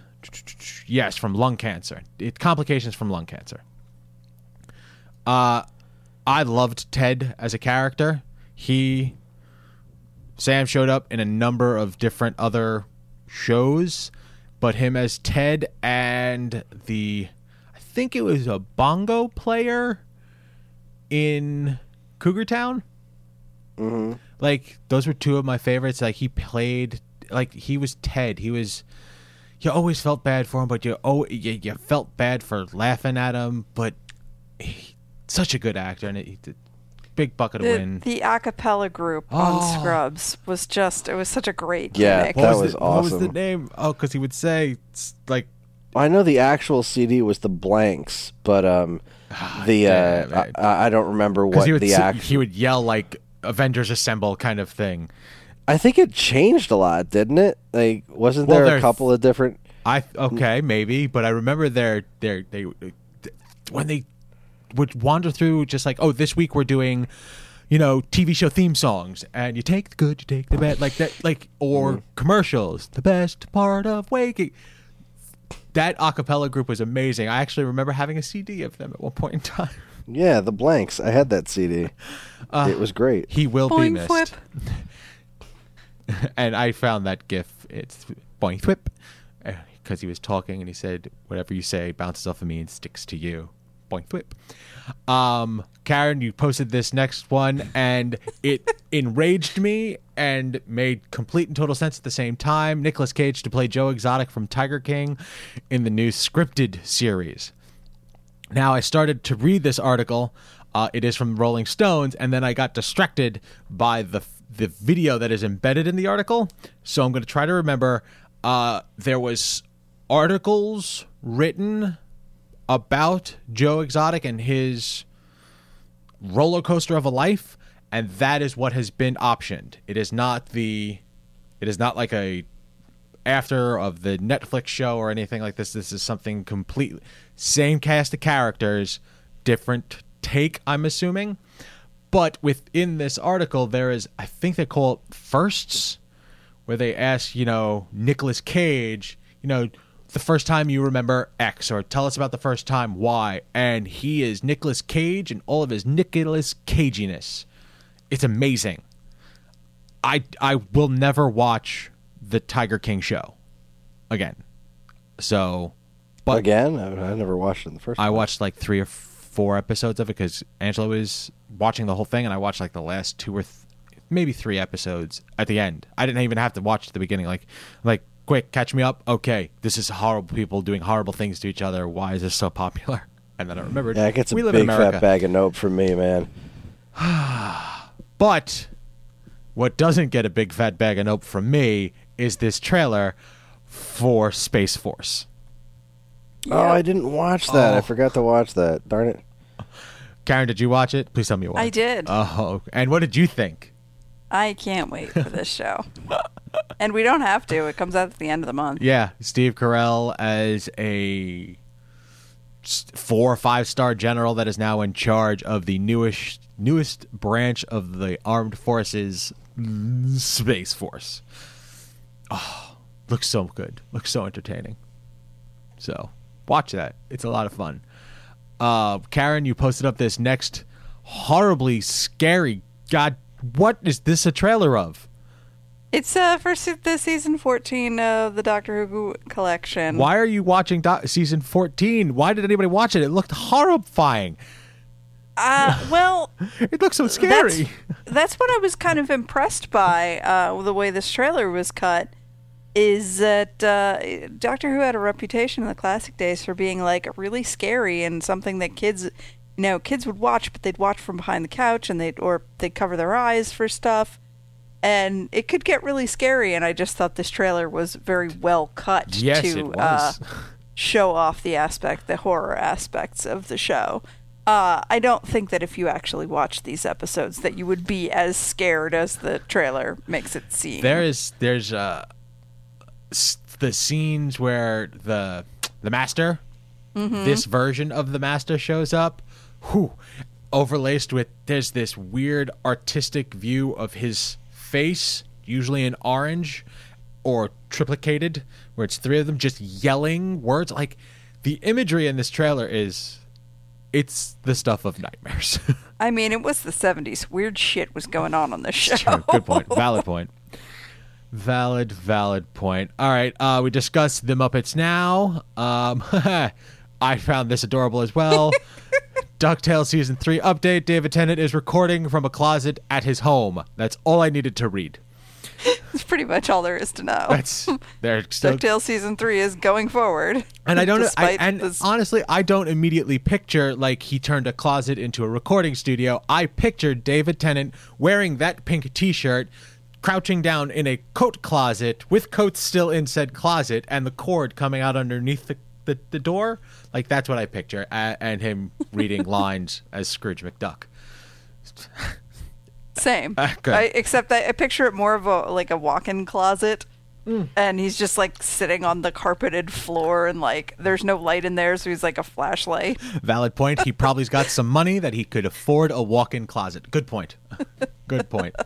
[0.87, 2.03] yes from lung cancer.
[2.18, 3.62] It complications from lung cancer.
[5.26, 5.62] Uh,
[6.26, 8.22] I loved Ted as a character.
[8.55, 9.14] He
[10.37, 12.87] Sam showed up in a number of different other
[13.26, 14.11] shows,
[14.61, 17.28] but him as Ted and the
[17.74, 20.01] I think it was a bongo player
[21.11, 21.78] in
[22.18, 22.83] Cougar Town.
[24.41, 26.01] Like those were two of my favorites.
[26.01, 27.01] Like he played
[27.31, 28.39] like he was Ted.
[28.39, 28.85] He was
[29.61, 33.16] you always felt bad for him, but you oh you, you felt bad for laughing
[33.16, 33.66] at him.
[33.75, 33.95] But
[34.59, 34.97] he,
[35.29, 36.57] such a good actor, and he did
[37.14, 37.99] big bucket of The, win.
[38.01, 39.37] the a cappella group Oh.
[39.39, 42.37] on Scrubs was just, it was such a great Yeah, gimmick.
[42.37, 43.68] that what was the, What was the name?
[43.77, 45.47] Oh, because he would say it's like
[45.95, 49.01] I know the actual CD was the blanks, but um,
[49.66, 50.45] the uh.
[50.57, 52.18] I, I don't remember what he would the act.
[52.23, 55.11] he would yell like Avengers Assemble kind of thing.
[55.68, 57.59] I think it changed a lot, didn't it?
[57.72, 59.59] Like, wasn't Well, there a couple of different?
[59.84, 62.66] I okay maybe, but I remember their their they
[63.70, 64.05] when they
[64.74, 67.09] would wander through just like oh this week we're doing
[67.68, 70.80] you know TV show theme songs and you take the good you take the bad
[70.80, 72.01] like that like or mm-hmm.
[72.14, 74.53] commercials the best part of waking
[75.74, 77.28] that a cappella group was amazing.
[77.28, 79.70] I actually remember having a CD of them at one point in time.
[80.15, 81.01] Yeah, the blanks.
[81.01, 81.89] I had that CD.
[82.53, 83.31] it was great.
[83.31, 84.11] He will be Boing missed.
[84.11, 84.29] whip.
[86.37, 87.67] and I found that gif.
[87.71, 88.07] It's
[88.41, 88.79] boing thwip
[89.83, 92.71] because he was talking and he said, "Whatever you say bounces off of me and
[92.71, 93.51] sticks to you."
[93.91, 94.33] Boing thwip.
[95.11, 101.57] Um, Karen, you posted this next one, and it enraged me and made complete and
[101.57, 102.83] total sense at the same time.
[102.83, 105.19] Nicolas Cage to play Joe Exotic from Tiger King
[105.71, 107.53] in the new scripted series.
[108.53, 110.34] Now I started to read this article.
[110.74, 113.40] Uh, it is from Rolling Stones, and then I got distracted
[113.70, 114.22] by the
[114.55, 116.50] the video that is embedded in the article.
[116.84, 118.03] So I'm going to try to remember.
[118.44, 119.62] Uh, there was
[120.11, 121.96] articles written
[122.68, 125.05] about Joe Exotic and his
[126.20, 127.57] roller coaster of a life,
[127.90, 129.76] and that is what has been optioned.
[129.86, 130.98] It is not the.
[131.61, 132.44] It is not like a
[133.25, 135.73] after of the Netflix show or anything like this.
[135.73, 137.01] This is something completely
[137.37, 139.01] same cast of characters,
[139.45, 140.61] different take.
[140.66, 141.37] I'm assuming,
[142.11, 145.99] but within this article, there is I think they call it firsts,
[146.64, 149.68] where they ask you know Nicolas Cage, you know.
[150.09, 153.89] The first time you remember X, or tell us about the first time Y, and
[153.89, 157.47] he is Nicolas Cage and all of his Nicolas Caginess.
[158.11, 158.83] It's amazing.
[160.05, 161.91] I I will never watch
[162.33, 163.35] the Tiger King show
[164.11, 164.37] again.
[165.20, 165.74] So,
[166.24, 168.01] but Again, I, I never watched it in the first.
[168.01, 168.16] I place.
[168.16, 172.24] watched like three or four episodes of it because Angela was watching the whole thing,
[172.24, 173.55] and I watched like the last two or th-
[174.11, 175.87] maybe three episodes at the end.
[175.97, 177.26] I didn't even have to watch the beginning.
[177.26, 177.47] Like,
[177.85, 179.03] like quick, catch me up.
[179.07, 181.87] Okay, this is horrible people doing horrible things to each other.
[181.87, 183.07] Why is this so popular?
[183.39, 183.97] And then I remembered.
[183.97, 184.93] Yeah, it gets a we live in big America.
[184.93, 186.28] fat bag of nope from me, man.
[188.18, 188.68] But
[189.55, 193.15] what doesn't get a big fat bag of nope from me is this trailer
[193.67, 195.27] for Space Force.
[196.51, 197.75] Oh, I didn't watch that.
[197.75, 197.83] I Oh.
[197.83, 198.89] forgot to watch that.
[198.89, 199.21] Darn it.
[200.25, 201.13] Karen, did you watch it?
[201.13, 202.07] Please tell me you watched I did.
[202.09, 203.73] Oh, and what did you think?
[204.31, 205.85] I can't wait for this show.
[206.81, 207.67] and we don't have to.
[207.67, 208.81] It comes out at the end of the month.
[208.81, 211.57] Yeah, Steve Carell as a
[212.95, 217.65] four or five star general that is now in charge of the newest newest branch
[217.65, 219.33] of the armed forces,
[220.17, 221.23] Space Force.
[222.35, 222.76] Oh,
[223.11, 223.83] looks so good.
[223.93, 224.76] Looks so entertaining.
[225.78, 226.11] So
[226.49, 226.97] watch that.
[227.11, 227.85] It's a lot of fun.
[228.59, 230.64] Uh, Karen, you posted up this next
[231.03, 232.62] horribly scary.
[232.91, 233.16] God,
[233.57, 235.09] what is this a trailer of?
[235.91, 239.99] It's uh for the season 14 of the Doctor Who collection.
[239.99, 242.14] Why are you watching season 14?
[242.14, 243.03] Why did anybody watch it?
[243.03, 244.39] It looked horrifying.
[245.37, 246.30] Uh, well,
[246.61, 247.64] It looks so scary.
[247.64, 247.70] That's,
[248.07, 252.09] that's what I was kind of impressed by uh, the way this trailer was cut.
[252.75, 257.07] Is that uh, Doctor Who had a reputation in the classic days for being like
[257.16, 259.11] really scary and something that kids, you
[259.59, 262.75] know, kids would watch, but they'd watch from behind the couch and they'd or they'd
[262.75, 264.18] cover their eyes for stuff,
[264.83, 266.55] and it could get really scary.
[266.55, 269.73] And I just thought this trailer was very well cut Yes, to.
[269.75, 270.12] Uh,
[270.75, 274.03] show off the aspect, the horror aspects of the show.
[274.47, 278.11] Uh, I don't think that if you actually watch these episodes, that you would be
[278.11, 280.81] as scared as the trailer makes it seem.
[280.81, 282.22] there is there's uh s-
[283.59, 285.45] the scenes where the
[285.83, 286.41] the master
[286.95, 287.25] mm-hmm.
[287.25, 289.23] this version of the master shows up
[289.71, 289.93] whew,
[290.53, 296.65] overlaced with there's this weird artistic view of his face usually in orange
[297.25, 298.43] or triplicated
[298.75, 300.97] where it's three of them just yelling words like
[301.43, 303.21] the imagery in this trailer is
[303.93, 305.59] it's the stuff of nightmares
[306.03, 307.31] I mean, it was the '70s.
[307.31, 309.19] Weird shit was going on on this show.
[309.31, 309.73] Good point.
[309.73, 310.31] Valid point.
[311.33, 312.91] Valid, valid point.
[312.99, 313.35] All right.
[313.41, 315.43] Uh, we discussed the Muppets now.
[315.57, 316.05] Um,
[317.01, 318.53] I found this adorable as well.
[319.39, 320.85] DuckTales season three update.
[320.85, 323.64] David Tennant is recording from a closet at his home.
[323.76, 324.99] That's all I needed to read.
[325.93, 327.26] That's pretty much all there is to know.
[327.28, 327.68] That's
[328.01, 330.45] they're still DuckTales season three is going forward.
[330.66, 331.05] and I don't.
[331.16, 335.28] I, and this- honestly, I don't immediately picture like he turned a closet into a
[335.28, 336.22] recording studio.
[336.28, 339.49] I pictured David Tennant wearing that pink T-shirt,
[340.03, 344.57] crouching down in a coat closet with coats still in said closet, and the cord
[344.57, 346.61] coming out underneath the the, the door.
[346.92, 350.84] Like that's what I picture, and him reading lines as Scrooge McDuck.
[352.94, 353.34] Same.
[353.38, 353.74] Ah, good.
[353.74, 356.84] I, except I, I picture it more of a like a walk-in closet,
[357.27, 357.49] Mm.
[357.57, 361.55] and he's just like sitting on the carpeted floor, and like there's no light in
[361.55, 363.01] there, so he's like a flashlight.
[363.23, 363.83] Valid point.
[363.83, 366.91] He probably's got some money that he could afford a walk-in closet.
[366.91, 367.37] Good point.
[368.09, 368.57] good point.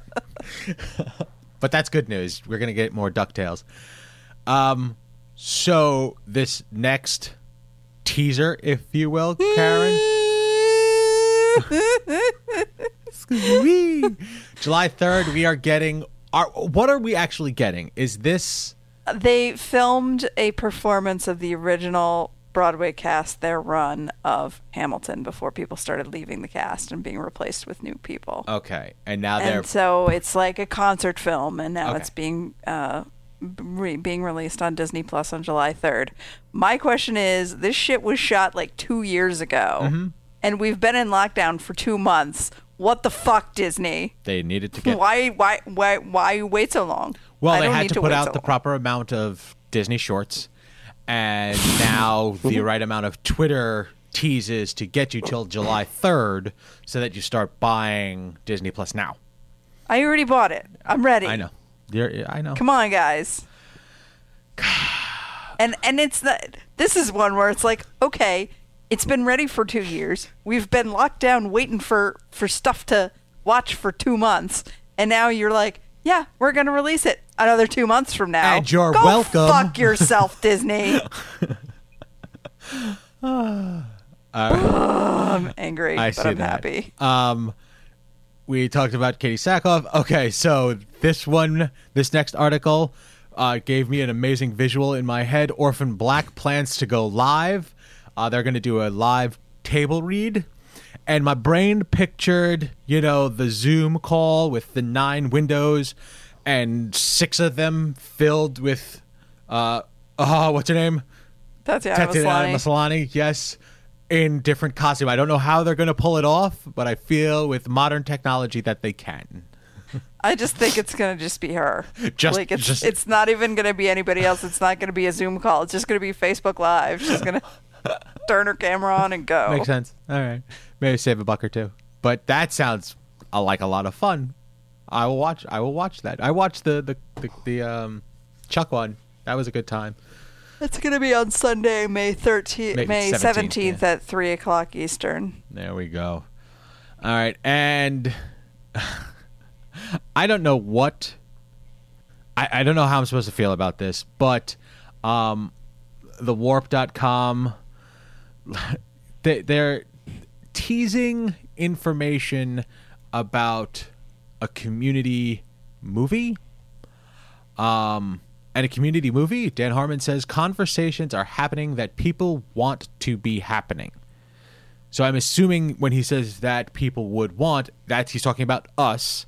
[1.60, 2.42] but that's good news.
[2.46, 3.62] We're gonna get more Ducktales.
[4.46, 4.96] Um,
[5.34, 7.34] so this next
[8.04, 9.98] teaser, if you will, Karen.
[14.60, 16.04] July third, we are getting.
[16.36, 17.90] Our, what are we actually getting?
[17.96, 18.74] Is this
[19.14, 25.76] they filmed a performance of the original Broadway cast, their run of Hamilton, before people
[25.76, 28.44] started leaving the cast and being replaced with new people.
[28.48, 28.94] okay?
[29.06, 31.98] And now they're and so it's like a concert film, and now Okay.
[32.00, 33.04] it's being uh,
[33.40, 36.12] re- being released on Disney Plus on July third.
[36.52, 40.06] My question is: This shit was shot like two years ago, Mm-hmm.
[40.42, 42.50] and we've been in lockdown for two months.
[42.76, 44.14] What the fuck, Disney?
[44.24, 47.16] they needed to get Why, why, why, why wait so long?
[47.40, 48.44] Well, I they had need to put out so the long.
[48.44, 50.48] proper amount of Disney shorts
[51.06, 52.62] and now the mm-hmm.
[52.62, 56.52] right amount of Twitter teases to get you till July 3rd
[56.86, 59.16] so that you start buying Disney Plus now.
[59.88, 60.66] I already bought it.
[60.84, 61.26] I'm ready.
[61.26, 61.50] I know.
[61.92, 62.54] You're, I know.
[62.54, 63.42] Come on, guys.
[65.58, 68.50] And and it's that this is one where it's like, okay,
[68.90, 70.28] it's been ready for two years.
[70.44, 73.10] We've been locked down waiting for for stuff to
[73.44, 74.64] watch for two months,
[74.98, 78.56] and now you're like, yeah, we're gonna release it another two months from now.
[78.56, 79.48] And you're Go welcome.
[79.48, 81.00] Fuck yourself, Disney.
[84.36, 86.50] I'm angry, I but see I'm that.
[86.50, 86.92] happy.
[86.98, 87.54] Um,
[88.46, 89.92] we talked about Katee Sackhoff.
[89.94, 92.94] Okay, so this one, this next article,
[93.36, 95.50] uh, gave me an amazing visual in my head.
[95.56, 97.74] Orphan Black plans to go live.
[98.16, 100.44] Uh, they're going to do a live table read.
[101.06, 105.94] And my brain pictured, you know, the Zoom call with the nine windows
[106.44, 109.02] and six of them filled with,
[109.48, 109.82] uh,
[110.18, 111.02] oh, what's her name?
[111.64, 113.08] Tatiana Tatiana Maslany.
[113.14, 113.58] Yes,
[114.08, 115.08] in different costume.
[115.08, 118.04] I don't know how they're going to pull it off, but I feel with modern
[118.04, 119.44] technology that they can.
[120.20, 121.84] I just think it's gonna just be her.
[122.16, 124.42] Just- like it's just- it's not even gonna be anybody else.
[124.42, 125.62] It's not gonna be a Zoom call.
[125.62, 127.00] It's just gonna be Facebook Live.
[127.00, 127.40] She's gonna
[128.28, 129.48] turn her camera on and go.
[129.50, 129.94] Makes sense.
[130.08, 130.42] All right,
[130.80, 131.72] maybe save a buck or two.
[132.02, 132.96] But that sounds
[133.32, 134.34] uh, like a lot of fun.
[134.88, 135.44] I will watch.
[135.48, 136.20] I will watch that.
[136.20, 138.02] I watched the the the, the um,
[138.48, 138.96] Chuck one.
[139.24, 139.96] That was a good time.
[140.60, 143.88] It's gonna be on Sunday, May thirteenth, May May 17th, yeah.
[143.88, 145.42] at three o'clock Eastern.
[145.50, 146.24] There we go.
[147.02, 148.12] All right, and
[150.16, 151.14] I don't know what
[152.36, 154.56] I, I don't know how I'm supposed to feel about this, but
[155.02, 155.52] um,
[156.20, 157.54] the warp.com
[159.22, 159.84] they, they're
[160.52, 162.64] teasing information
[163.12, 163.86] about
[164.40, 165.42] a community
[165.80, 166.36] movie
[167.56, 168.20] um
[168.54, 169.50] and a community movie.
[169.50, 173.92] Dan harmon says conversations are happening that people want to be happening.
[174.90, 179.26] So i'm assuming when he says that people would want that he's talking about us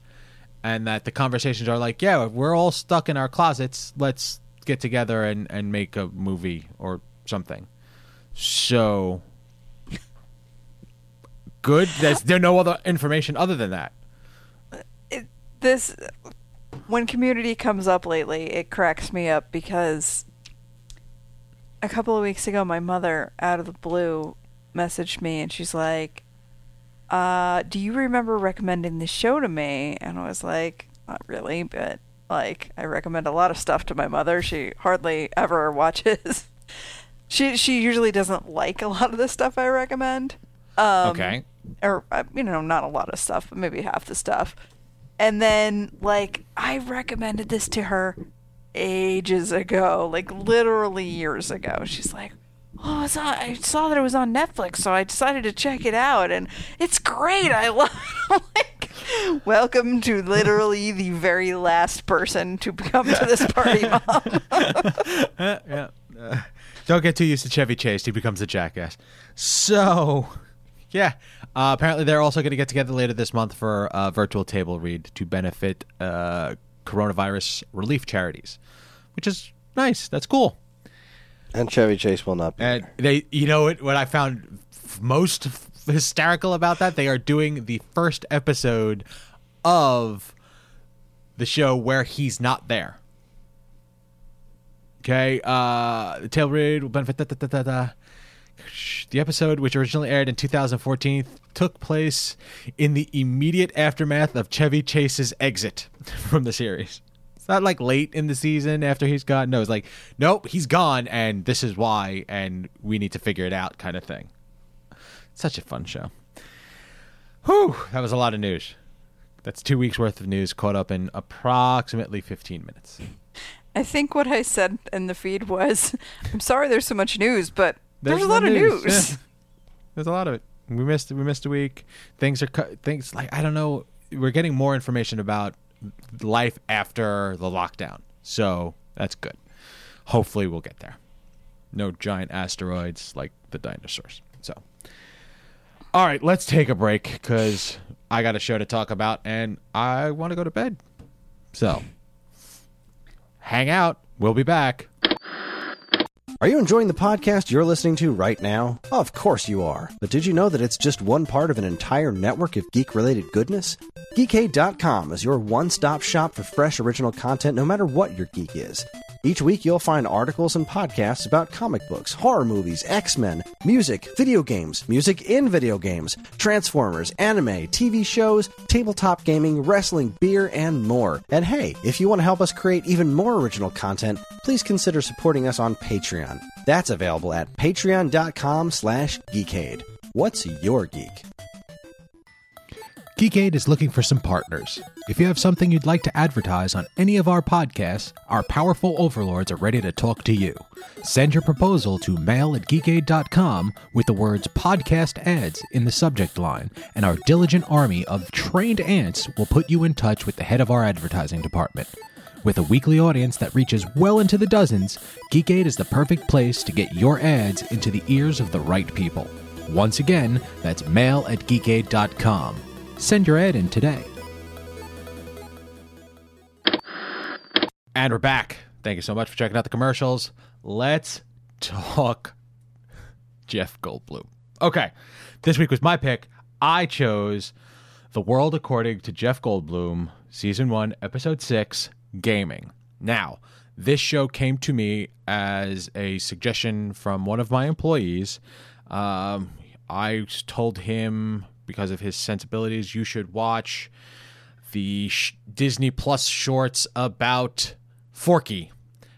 [0.62, 4.80] and that the conversations are like yeah we're all stuck in our closets let's get
[4.80, 7.66] together and and make a movie or something
[8.38, 9.20] so
[11.60, 13.92] good there's there no other information other than that.
[15.60, 15.96] This
[16.86, 20.24] when community comes up lately it cracks me up because
[21.82, 24.36] a couple of weeks ago my mother out of the blue
[24.72, 26.22] messaged me and she's like
[27.10, 29.96] uh do you remember recommending this show to me?
[30.00, 31.98] And i was like not really but
[32.30, 34.40] like i recommend a lot of stuff to my mother.
[34.42, 36.46] She hardly ever watches
[37.28, 40.36] she she usually doesn't like a lot of the stuff i recommend.
[40.76, 41.44] Um okay.
[41.82, 44.56] or uh, you know not a lot of stuff but maybe half the stuff.
[45.18, 48.16] And then like i recommended this to her
[48.74, 51.82] ages ago like literally years ago.
[51.84, 52.32] She's like
[52.84, 55.84] oh it's on, i saw that it was on netflix so i decided to check
[55.84, 56.48] it out and
[56.78, 57.50] it's great.
[57.50, 57.90] I love
[58.30, 64.40] it like welcome to literally the very last person to come to this party mom.
[65.38, 65.88] Yeah.
[66.18, 66.40] Uh,
[66.88, 68.06] don't get too used to Chevy Chase.
[68.06, 68.96] He becomes a jackass.
[69.34, 70.26] So,
[70.90, 71.12] yeah.
[71.54, 74.80] Uh, apparently, they're also going to get together later this month for a virtual table
[74.80, 76.54] read to benefit uh,
[76.86, 78.58] coronavirus relief charities,
[79.14, 80.08] which is nice.
[80.08, 80.58] That's cool.
[81.52, 82.64] And Chevy Chase will not be.
[82.64, 86.96] And they, you know, what, what I found f- most f- hysterical about that?
[86.96, 89.04] They are doing the first episode
[89.62, 90.34] of
[91.36, 92.97] the show where he's not there.
[95.00, 97.16] Okay, uh, the tail read will benefit.
[97.16, 97.88] Da, da, da, da.
[99.10, 101.24] The episode, which originally aired in 2014,
[101.54, 102.36] took place
[102.76, 105.88] in the immediate aftermath of Chevy Chase's exit
[106.28, 107.00] from the series.
[107.36, 109.48] It's not like late in the season after he's gone.
[109.50, 109.86] No, it's like,
[110.18, 113.96] nope, he's gone, and this is why, and we need to figure it out, kind
[113.96, 114.28] of thing.
[115.34, 116.10] Such a fun show.
[117.46, 118.74] Whew, that was a lot of news.
[119.44, 123.00] That's two weeks worth of news caught up in approximately 15 minutes.
[123.78, 125.94] I think what i said in the feed was
[126.32, 129.16] i'm sorry there's so much news but there's, a the lot of news Yeah.
[129.94, 130.42] There's a lot of it.
[130.68, 131.84] We missed we missed a week.
[132.18, 132.80] Things are cut.
[132.82, 133.84] Things like I don't know.
[134.12, 135.54] We're getting more information about
[136.22, 139.36] life after the lockdown, so that's good.
[140.04, 140.98] Hopefully, we'll get there.
[141.72, 144.22] No giant asteroids like the dinosaurs.
[144.40, 144.54] So,
[145.92, 149.58] all right, let's take a break because I got a show to talk about and
[149.74, 150.76] I want to go to bed.
[151.52, 151.82] So,
[153.48, 153.98] hang out.
[154.18, 154.88] We'll be back.
[156.40, 158.78] Are you enjoying the podcast you're listening to right now?
[158.92, 159.90] Of course you are.
[160.00, 162.94] But did you know that it's just one part of an entire network of geek
[162.94, 163.76] related goodness?
[164.14, 168.54] Geekade.com is your one stop shop for fresh original content no matter what your geek
[168.54, 168.86] is.
[169.24, 174.08] Each week you'll find articles and podcasts about comic books, horror movies, X Men, music,
[174.16, 180.84] video games, music in video games, Transformers, anime, TV shows, tabletop gaming, wrestling, beer, and
[180.84, 181.22] more.
[181.30, 185.02] And hey, if you want to help us create even more original content, please consider
[185.02, 186.40] supporting us on Patreon.
[186.66, 189.82] That's available at patreon.com slash geekade.
[190.12, 191.24] What's your geek?
[193.18, 194.80] Geekade is looking for some partners.
[195.08, 198.94] If you have something you'd like to advertise on any of our podcasts, our powerful
[198.96, 200.54] overlords are ready to talk to you.
[201.02, 206.38] Send your proposal to mail at geekade.com with the words podcast ads in the subject
[206.38, 210.44] line, and our diligent army of trained ants will put you in touch with the
[210.44, 211.88] head of our advertising department.
[212.44, 214.96] With a weekly audience that reaches well into the dozens,
[215.32, 218.94] Geekade is the perfect place to get your ads into the ears of the right
[218.94, 219.26] people.
[219.70, 222.67] Once again, that's mail at geekade.com.
[222.98, 224.02] Send your ad in today.
[227.94, 228.58] And we're back.
[228.82, 230.32] Thank you so much for checking out the commercials.
[230.64, 231.22] Let's
[231.60, 232.34] talk
[233.46, 234.26] Jeff Goldblum.
[234.60, 234.90] Okay,
[235.42, 236.28] this week was my pick.
[236.60, 237.52] I chose
[238.12, 241.90] The World According to Jeff Goldblum, Season 1, Episode 6,
[242.20, 242.72] Gaming.
[243.00, 243.38] Now,
[243.76, 248.40] this show came to me as a suggestion from one of my employees.
[248.90, 249.52] Um,
[249.88, 253.88] I told him, because of his sensibilities, you should watch
[254.72, 257.76] the sh- Disney Plus shorts about
[258.10, 258.72] Forky.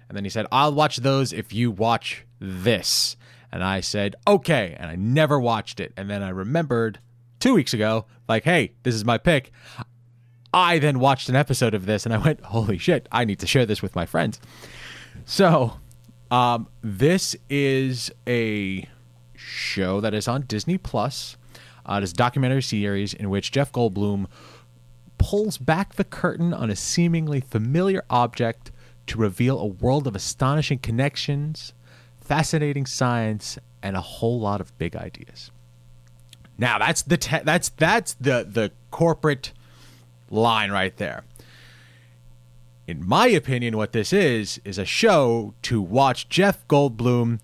[0.08, 3.16] And then he said, I'll watch those if you watch this.
[3.50, 4.76] And I said, okay.
[4.78, 5.94] And I never watched it.
[5.96, 6.98] And then I remembered
[7.38, 9.50] two weeks ago, like, hey, this is my pick.
[10.52, 13.46] I then watched an episode of this and I went, holy shit, I need to
[13.46, 14.38] share this with my friends.
[15.24, 15.78] So
[16.30, 18.88] Um, this is a
[19.34, 21.36] show that is on Disney Plus.
[21.90, 24.26] Uh, it is a documentary series in which Jeff Goldblum
[25.18, 28.70] pulls back the curtain on a seemingly familiar object
[29.08, 31.72] to reveal a world of astonishing connections,
[32.20, 35.50] fascinating science, and a whole lot of big ideas.
[36.56, 39.52] Now that's the te- that's that's the the corporate
[40.30, 41.24] line right there.
[42.86, 47.40] In my opinion, what this is is a show to watch Jeff Goldblum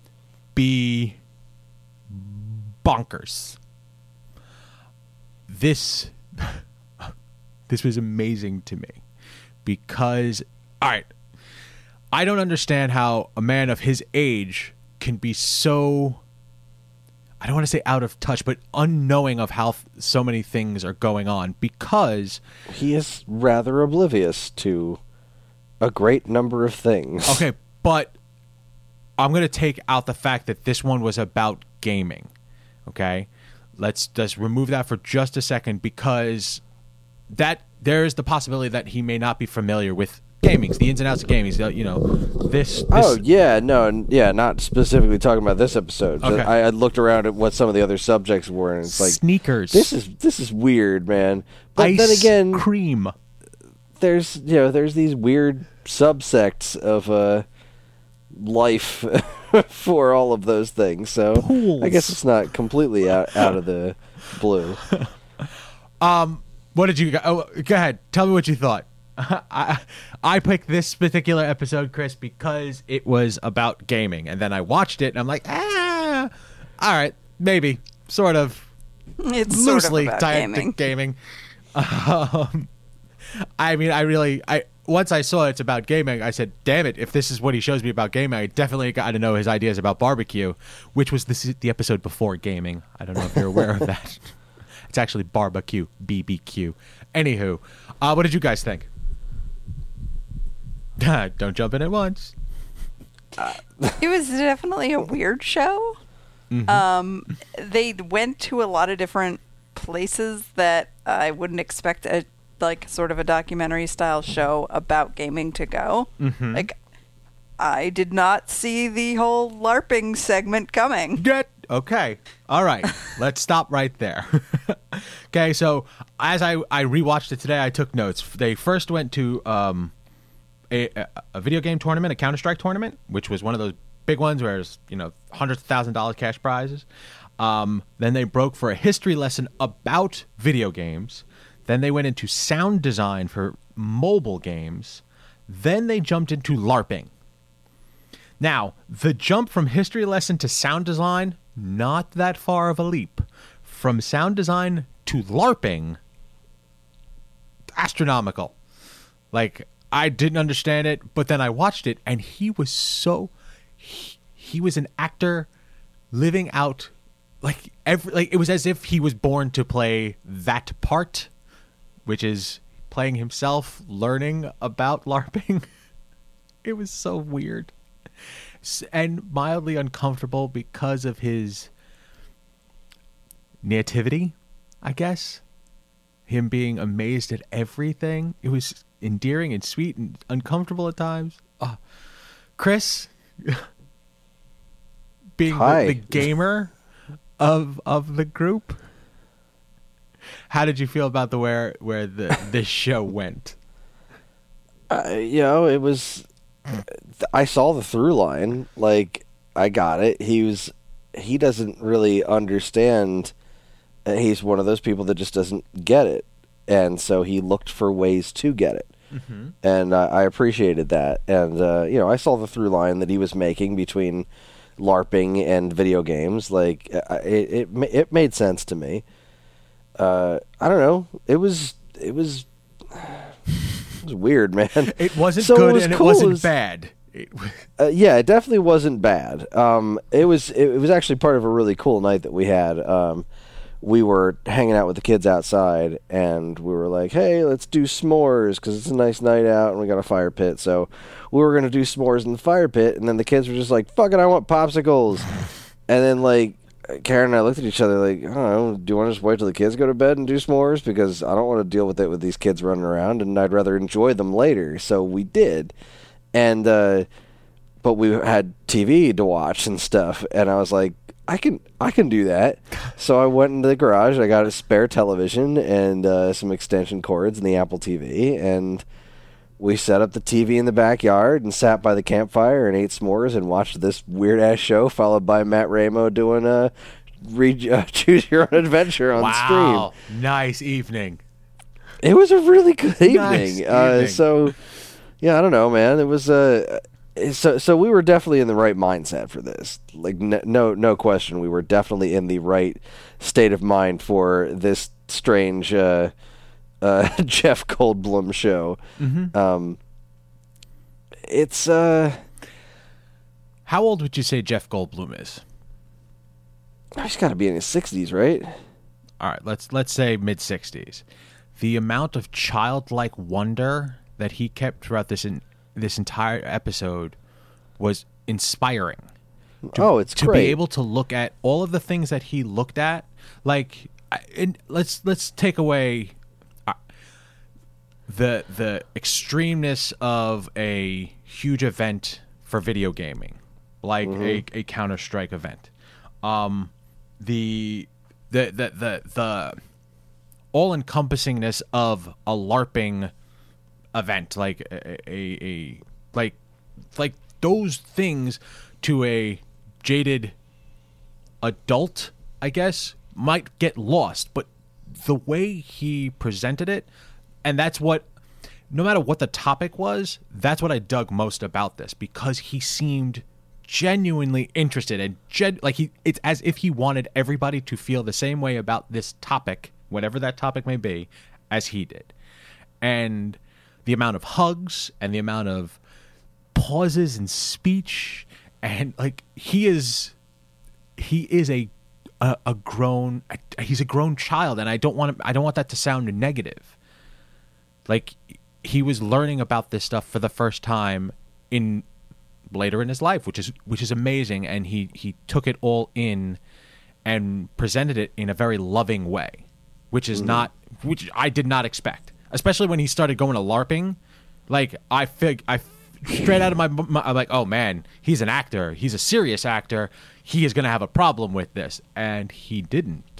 [0.55, 1.17] be
[2.85, 3.57] bonkers.
[5.59, 6.11] This
[7.67, 8.89] this was amazing to me
[9.65, 10.43] because
[10.81, 11.05] all right,
[12.11, 16.21] I don't understand how a man of his age can be so
[17.39, 20.41] I don't want to say out of touch, but unknowing of how th- so many
[20.41, 22.41] things are going on because
[22.73, 24.99] He is rather oblivious to
[25.79, 27.29] a great number of things.
[27.29, 27.53] okay,
[27.83, 28.15] but
[29.19, 32.29] I'm going to take out the fact that this one was about gaming.
[32.87, 33.27] Okay?
[33.77, 36.61] Let's just remove that for just a second because
[37.29, 41.07] that there's the possibility that he may not be familiar with gaming, the ins and
[41.07, 41.53] outs of gaming.
[41.75, 41.99] You know,
[42.49, 46.23] this, this Oh yeah, no, yeah, not specifically talking about this episode.
[46.23, 46.41] Okay.
[46.41, 49.11] I, I looked around at what some of the other subjects were, and it's like
[49.11, 49.71] sneakers.
[49.71, 51.43] this is this is weird, man.
[51.75, 53.09] But ice then again, cream.
[53.99, 57.43] there's you know there's these weird subsects of uh
[58.39, 59.05] life
[59.67, 61.09] for all of those things.
[61.09, 61.83] So Pools.
[61.83, 63.95] I guess it's not completely out out of the
[64.39, 64.75] blue.
[66.01, 66.43] Um,
[66.73, 67.19] What did you go?
[67.25, 67.97] Oh, go ahead.
[68.11, 68.85] Tell me what you thought.
[69.17, 69.79] I
[70.23, 75.01] I picked this particular episode, Chris, because it was about gaming, and then I watched
[75.01, 76.29] it, and I'm like, ah,
[76.79, 78.63] all right, maybe, sort of,
[79.17, 80.73] It's sort of loosely about tied gaming.
[80.73, 81.15] to gaming.
[81.73, 82.67] Um,
[83.57, 86.97] I mean, I really, I once I saw it's about gaming, I said, "Damn it!
[86.97, 89.47] If this is what he shows me about gaming, I definitely got to know his
[89.47, 90.53] ideas about barbecue,"
[90.93, 92.83] which was the the episode before gaming.
[92.99, 94.17] I don't know if you're aware of that.
[94.89, 96.73] It's actually barbecue, BBQ.
[97.13, 97.59] Anywho,
[98.01, 98.87] uh, what did you guys think?
[101.37, 102.33] don't jump in at once.
[104.01, 105.97] It was definitely a weird show.
[106.51, 106.67] Mm-hmm.
[106.67, 109.39] Um, they went to a lot of different
[109.75, 112.25] places that I wouldn't expect a
[112.61, 116.07] like sort of a documentary style show about gaming to go.
[116.19, 116.55] Mm-hmm.
[116.55, 116.77] Like,
[117.59, 121.17] I did not see the whole LARPing segment coming.
[121.17, 122.19] Get okay.
[122.47, 122.85] All right.
[123.19, 124.25] Let's stop right there.
[125.27, 125.85] okay, so
[126.19, 128.21] as I I rewatched it today, I took notes.
[128.35, 129.91] They first went to um
[130.71, 130.89] a,
[131.33, 133.73] a video game tournament, a Counter Strike tournament, which was one of those
[134.05, 136.85] big ones where there's you know hundreds of thousand dollars cash prizes.
[137.39, 141.23] Um, then they broke for a history lesson about video games.
[141.67, 145.03] Then they went into sound design for mobile games.
[145.47, 147.07] Then they jumped into LARPing.
[148.39, 153.21] Now, the jump from history lesson to sound design, not that far of a leap.
[153.61, 155.97] From sound design to LARPing,
[157.75, 158.55] astronomical.
[159.31, 163.29] Like, I didn't understand it, but then I watched it, and he was so.
[163.75, 165.47] He, he was an actor
[166.11, 166.89] living out.
[167.41, 171.29] Like every like it was as if he was born to play that part,
[172.07, 175.63] which is playing himself, learning about LARPing.
[176.63, 177.71] it was so weird
[178.91, 181.69] and mildly uncomfortable because of his
[183.61, 184.33] nativity,
[184.81, 185.41] I guess.
[186.25, 188.35] Him being amazed at everything.
[188.41, 191.37] It was endearing and sweet and uncomfortable at times.
[191.61, 191.77] Oh.
[192.57, 193.07] Chris,
[195.37, 196.73] being the, the gamer
[197.39, 198.73] of of the group,
[200.49, 203.55] how did you feel about the where where the this show went?
[204.89, 206.25] Uh, you know, it was.
[207.33, 208.67] I saw the through line.
[208.75, 209.25] Like
[209.55, 210.21] I got it.
[210.21, 210.71] He was.
[211.13, 213.33] He doesn't really understand.
[214.05, 216.25] uh, He's one of those people that just doesn't get it,
[216.67, 218.87] and so he looked for ways to get it.
[219.63, 221.21] And uh, I appreciated that.
[221.27, 224.25] And uh, you know, I saw the through line that he was making between
[224.77, 226.51] LARPing and video games.
[226.51, 229.03] Like uh, it, it, it made sense to me.
[229.99, 231.07] Uh, I don't know.
[231.27, 232.45] It was, it was,
[232.91, 234.69] it was weird, man.
[234.97, 236.07] It wasn't So good was and cool.
[236.07, 236.89] it wasn't was- bad.
[237.13, 237.29] It,
[237.79, 239.45] Uh, yeah, it definitely wasn't bad.
[239.55, 242.45] Um, it was it, it was actually part of a really cool night that we
[242.45, 242.79] had.
[242.79, 243.23] Um,
[243.81, 247.83] we were hanging out with the kids outside, and we were like, "Hey, let's do
[247.83, 250.89] s'mores because it's a nice night out, and we got a fire pit." So
[251.31, 253.69] we were gonna do s'mores in the fire pit, and then the kids were just
[253.69, 255.21] like, "Fuck it, I want popsicles."
[255.89, 256.55] And then like
[257.03, 259.13] Karen and I looked at each other like, I don't know, do you want to
[259.13, 260.83] just wait till the kids go to bed and do s'mores?
[260.83, 263.53] Because I don't want to deal with it with these kids running around, and I'd
[263.53, 264.79] rather enjoy them later.
[264.79, 265.73] So we did,
[266.33, 266.67] and.
[266.67, 267.05] uh
[267.83, 270.91] but we had TV to watch and stuff, and I was like,
[271.25, 272.59] I can I can do that.
[272.97, 274.17] So I went into the garage.
[274.17, 278.83] I got a spare television and uh, some extension cords and the Apple TV, and
[279.59, 282.91] we set up the TV in the backyard and sat by the campfire and ate
[282.91, 286.71] s'mores and watched this weird ass show, followed by Matt Ramo doing a
[287.29, 289.59] re- uh, choose your own adventure on stream.
[289.59, 291.19] wow, nice evening.
[292.03, 293.15] It was a really good evening.
[293.15, 294.07] Nice Uh, evening.
[294.09, 294.53] so,
[295.19, 295.99] yeah, I don't know, man.
[295.99, 296.79] It was uh,
[297.31, 299.79] so so we were definitely in the right mindset for this.
[299.95, 302.77] Like n- no no question, we were definitely in the right
[303.19, 305.73] state of mind for this strange
[306.81, 308.77] uh, Jeff Goldblum show.
[308.99, 309.37] Mm-hmm.
[309.37, 309.77] Um,
[311.27, 312.15] it's uh,
[313.65, 315.41] How old would you say Jeff Goldblum is?
[317.01, 318.41] he's got to be in his sixties, right?
[319.19, 321.03] All right, let's let's say mid sixties.
[321.59, 325.41] The amount of childlike wonder that he kept throughout this in,
[325.75, 327.15] this entire episode
[327.79, 328.97] was inspiring.
[329.73, 330.41] To, oh, it's to great.
[330.45, 333.05] be able to look at all of the things that he looked at.
[333.43, 336.11] Like, I- let's let's take away
[338.07, 343.35] the the extremeness of a huge event for video gaming,
[343.81, 345.69] like a, a Counter Strike event.
[346.23, 346.71] Um,
[347.19, 347.87] the
[348.31, 349.53] the the the the
[350.51, 353.11] all encompassingness of a LARPing
[353.93, 355.81] event, like a, a, a
[356.13, 356.35] like
[356.97, 358.39] like those things
[358.83, 359.41] to a
[359.83, 360.31] jaded
[361.43, 364.33] adult, I guess, might get lost.
[364.33, 364.47] But
[365.05, 366.87] the way he presented it,
[367.47, 368.03] and that's what
[368.69, 372.59] no matter what the topic was, that's what I dug most about this because he
[372.59, 373.23] seemed
[373.63, 378.11] genuinely interested and gen- like he it's as if he wanted everybody to feel the
[378.11, 381.07] same way about this topic, whatever that topic may be,
[381.49, 382.11] as he did.
[382.81, 383.37] And
[383.85, 385.79] the amount of hugs and the amount of
[386.53, 388.27] pauses in speech
[388.61, 390.13] and like he is
[390.97, 391.69] he is a
[392.19, 393.21] a, a grown
[393.61, 396.13] he's a grown child and I don't want to, I don't want that to sound
[396.13, 396.76] negative
[397.87, 398.15] like
[398.63, 401.11] he was learning about this stuff for the first time
[401.49, 401.83] in
[402.53, 404.47] later in his life which is which is amazing.
[404.47, 406.37] And he he took it all in
[407.05, 409.31] and presented it in a very loving way
[409.89, 410.27] which is mm-hmm.
[410.27, 410.51] not
[410.83, 413.95] which I did not expect especially when he started going to larping.
[414.49, 415.59] Like I fig I
[416.05, 418.73] straight out of my, my I'm like oh man he's an actor.
[418.73, 419.89] He's a serious actor.
[420.23, 421.81] He is going to have a problem with this.
[421.95, 423.16] And he didn't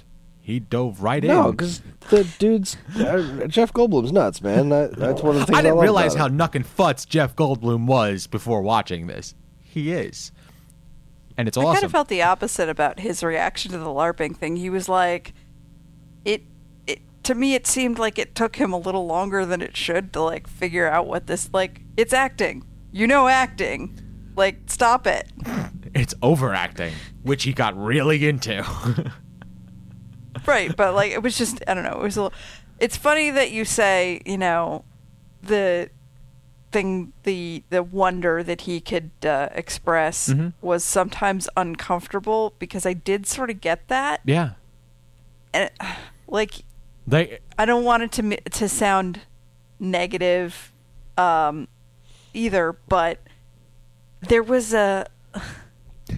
[0.48, 4.70] he dove right No, in No, because the dude's uh, Jeff Goldblum's nuts, man.
[4.70, 6.38] That, that's one of the things I didn't love realize about how him.
[6.38, 9.36] knuck and futz Jeff Goldblum was before watching this.
[9.62, 10.32] He is.
[11.36, 11.72] And it's I awesome.
[11.72, 14.56] I kind of felt the opposite about his reaction to the LARPing thing.
[14.56, 15.34] He was like,
[16.24, 16.43] it,
[16.88, 17.02] it.
[17.24, 20.22] To me, it seemed like it took him a little longer than it should to
[20.22, 21.82] like figure out what this like.
[21.98, 22.64] It's acting.
[22.93, 24.00] You know, acting.
[24.38, 25.30] Like, stop it.
[25.93, 26.93] it's overacting,
[27.24, 28.66] which he got really into.
[30.46, 32.38] right but like it was just i don't know it was a little,
[32.80, 34.84] it's funny that you say you know
[35.42, 35.90] the
[36.72, 40.54] thing the the wonder that he could uh, express Mhm.
[40.62, 44.52] was sometimes uncomfortable because i did sort of get that yeah.
[45.54, 45.70] and
[46.28, 46.64] like
[47.08, 49.22] They i don't want it to to sound
[49.80, 50.74] negative
[51.18, 51.68] um
[52.34, 53.20] either but
[54.28, 55.08] there was a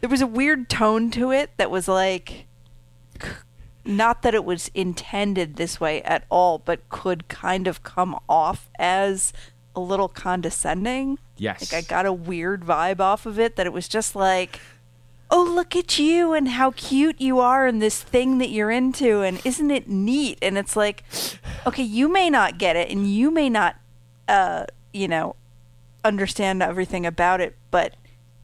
[0.00, 2.45] there was a weird tone to it that was like
[3.86, 8.68] not that it was intended this way at all but could kind of come off
[8.78, 9.32] as
[9.74, 11.72] a little condescending yes.
[11.72, 14.60] like I got a weird vibe off of it that it was just like,
[15.30, 19.22] oh, look at you and how cute you are and this thing that you're into
[19.22, 20.38] and isn't it neat?
[20.40, 21.02] And it's like,
[21.66, 23.76] okay, you may not get it and you may not,
[24.28, 25.36] uh, you know,
[26.04, 27.94] understand everything about it, but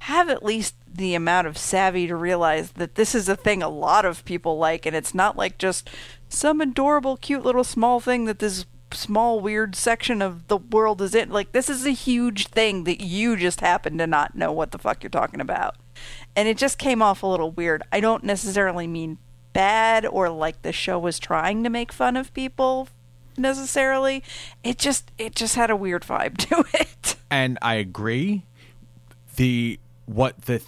[0.02, 3.68] have at least the amount of savvy to realize that this is a thing a
[3.68, 5.88] lot of people like and it's not like just
[6.28, 11.14] some adorable cute little small thing that this small weird section of the world is
[11.14, 11.30] in.
[11.30, 14.78] Like this is a huge thing that you just happen to not know what the
[14.78, 15.76] fuck you're talking about.
[16.34, 17.82] And it just came off a little weird.
[17.92, 19.18] I don't necessarily mean
[19.52, 22.88] bad or like the show was trying to make fun of people
[23.36, 24.22] necessarily.
[24.64, 27.16] It just it just had a weird vibe to it.
[27.30, 28.44] And I agree.
[29.36, 30.62] The what the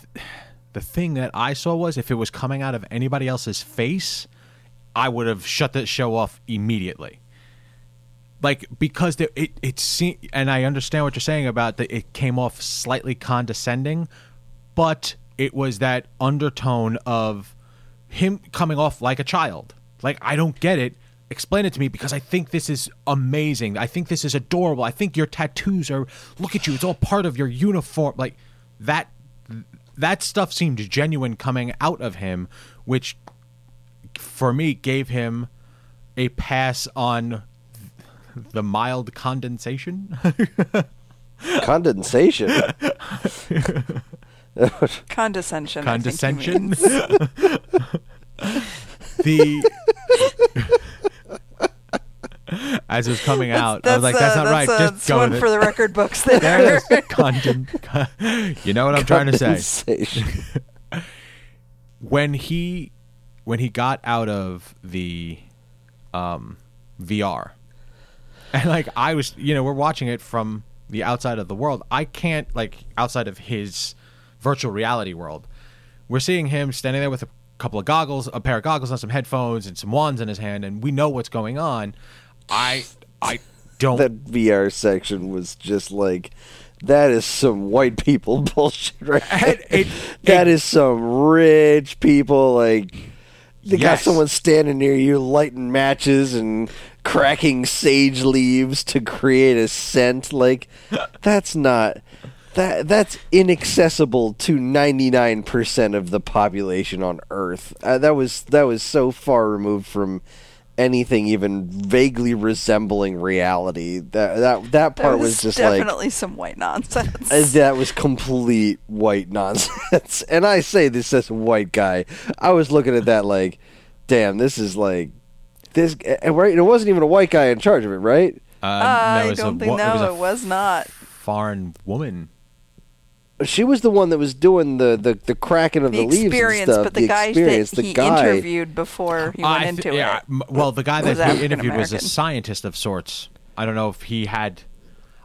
[0.72, 4.26] the thing that I saw was if it was coming out of anybody else's face,
[4.94, 7.20] I would have shut that show off immediately.
[8.42, 12.12] Like because there, it it se- and I understand what you're saying about that it
[12.12, 14.08] came off slightly condescending,
[14.74, 17.54] but it was that undertone of
[18.08, 19.74] him coming off like a child.
[20.02, 20.94] Like I don't get it.
[21.30, 23.78] Explain it to me because I think this is amazing.
[23.78, 24.84] I think this is adorable.
[24.84, 26.06] I think your tattoos are
[26.38, 26.74] look at you.
[26.74, 28.14] It's all part of your uniform.
[28.18, 28.36] Like
[28.78, 29.08] that
[29.96, 32.48] that stuff seemed genuine coming out of him,
[32.84, 33.16] which
[34.18, 35.48] for me gave him
[36.16, 37.42] a pass on
[38.52, 40.18] the mild condensation.
[41.62, 42.50] Condensation.
[45.08, 45.88] Condescension.
[45.88, 46.70] I think he condescension.
[49.22, 49.70] the
[52.88, 55.08] as it was coming out, I was like, "That's uh, not right." uh, Just that's
[55.08, 56.22] go one for the record books.
[56.22, 56.76] There There.
[56.76, 57.04] it is.
[57.08, 57.66] Conden-
[58.66, 60.06] you know what I'm trying to say.
[62.00, 62.92] When he
[63.44, 65.38] when he got out of the
[66.12, 66.56] um
[67.02, 67.50] VR
[68.52, 71.82] and like I was you know we're watching it from the outside of the world
[71.90, 73.94] I can't like outside of his
[74.40, 75.46] virtual reality world
[76.08, 77.28] we're seeing him standing there with a
[77.58, 80.38] couple of goggles a pair of goggles and some headphones and some wands in his
[80.38, 81.94] hand and we know what's going on
[82.48, 82.84] I
[83.22, 83.40] I
[83.78, 86.30] don't that VR section was just like
[86.82, 89.22] that is some white people bullshit right.
[89.42, 89.86] It- it-
[90.24, 92.94] That it- is some rich people like
[93.64, 96.70] they got someone standing near you lighting matches and
[97.02, 100.68] cracking sage leaves to create a scent like
[101.22, 101.98] that's not
[102.54, 108.82] that that's inaccessible to 99% of the population on earth uh, that was that was
[108.82, 110.20] so far removed from
[110.76, 116.10] anything even vaguely resembling reality that that that part That was, was just like definitely
[116.10, 117.52] some white nonsense.
[117.52, 120.22] that was complete white nonsense.
[120.28, 122.06] and I say this as a white guy.
[122.38, 123.58] I was looking at that like,
[124.08, 125.10] damn, this is like
[125.74, 125.94] this.
[126.22, 128.34] And right, it wasn't even a white guy in charge of it, right?
[128.62, 130.86] uh, I no, it was a don't think wo- no, it was it was not.
[130.88, 132.30] foreign woman
[133.42, 136.22] She was the one that was doing the the, the cracking of The the, leaves
[136.24, 136.84] experience, and stuff.
[136.84, 138.28] but the, guy experience, that the he guy.
[138.28, 140.50] interviewed before he went I into th- yeah, it.
[140.50, 143.28] Well, the guy that he interviewed was a scientist of sorts.
[143.56, 144.62] I don't know if he had.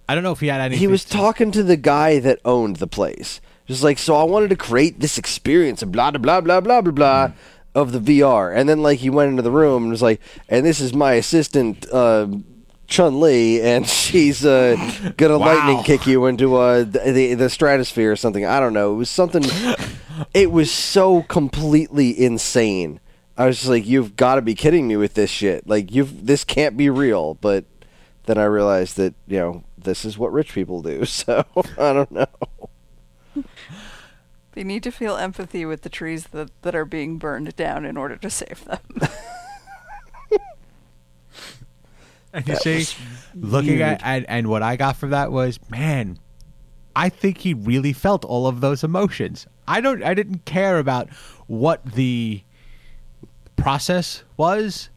[0.08, 0.80] I don't know if he had anything.
[0.80, 3.42] he was to- talking to the guy that owned the place.
[3.68, 6.82] Just like, so I wanted to create this experience of blah, blah, blah, blah, blah,
[6.82, 7.34] blah, blah Hmm.
[7.76, 8.52] of the VR.
[8.52, 10.20] And then, like, he went into the room and was like,
[10.50, 12.26] and this is my assistant, uh,
[12.90, 14.76] Chun Li, and she's uh,
[15.16, 15.46] gonna Wow.
[15.46, 18.46] lightning kick you into uh, the, the stratosphere or something.
[18.46, 18.94] I don't know.
[18.94, 19.44] It was something.
[20.34, 23.00] it was so completely insane.
[23.38, 25.66] I was just like, "You've got to be kidding me with this shit!
[25.68, 27.64] Like, you've this can't be real." But
[28.26, 31.06] then I realized that you know this is what rich people do.
[31.06, 31.46] So
[31.78, 32.26] I don't know.
[34.54, 37.96] They need to feel empathy with the trees that, that are being burned down in
[37.96, 38.80] order to save them.
[42.34, 42.86] And you see,
[43.34, 46.20] looking at and, and what I got from that was, man,
[46.96, 49.48] I think he really felt all of those emotions.
[49.68, 50.04] I don't.
[50.04, 51.10] I didn't care about
[51.48, 52.44] what the
[53.56, 54.90] process was.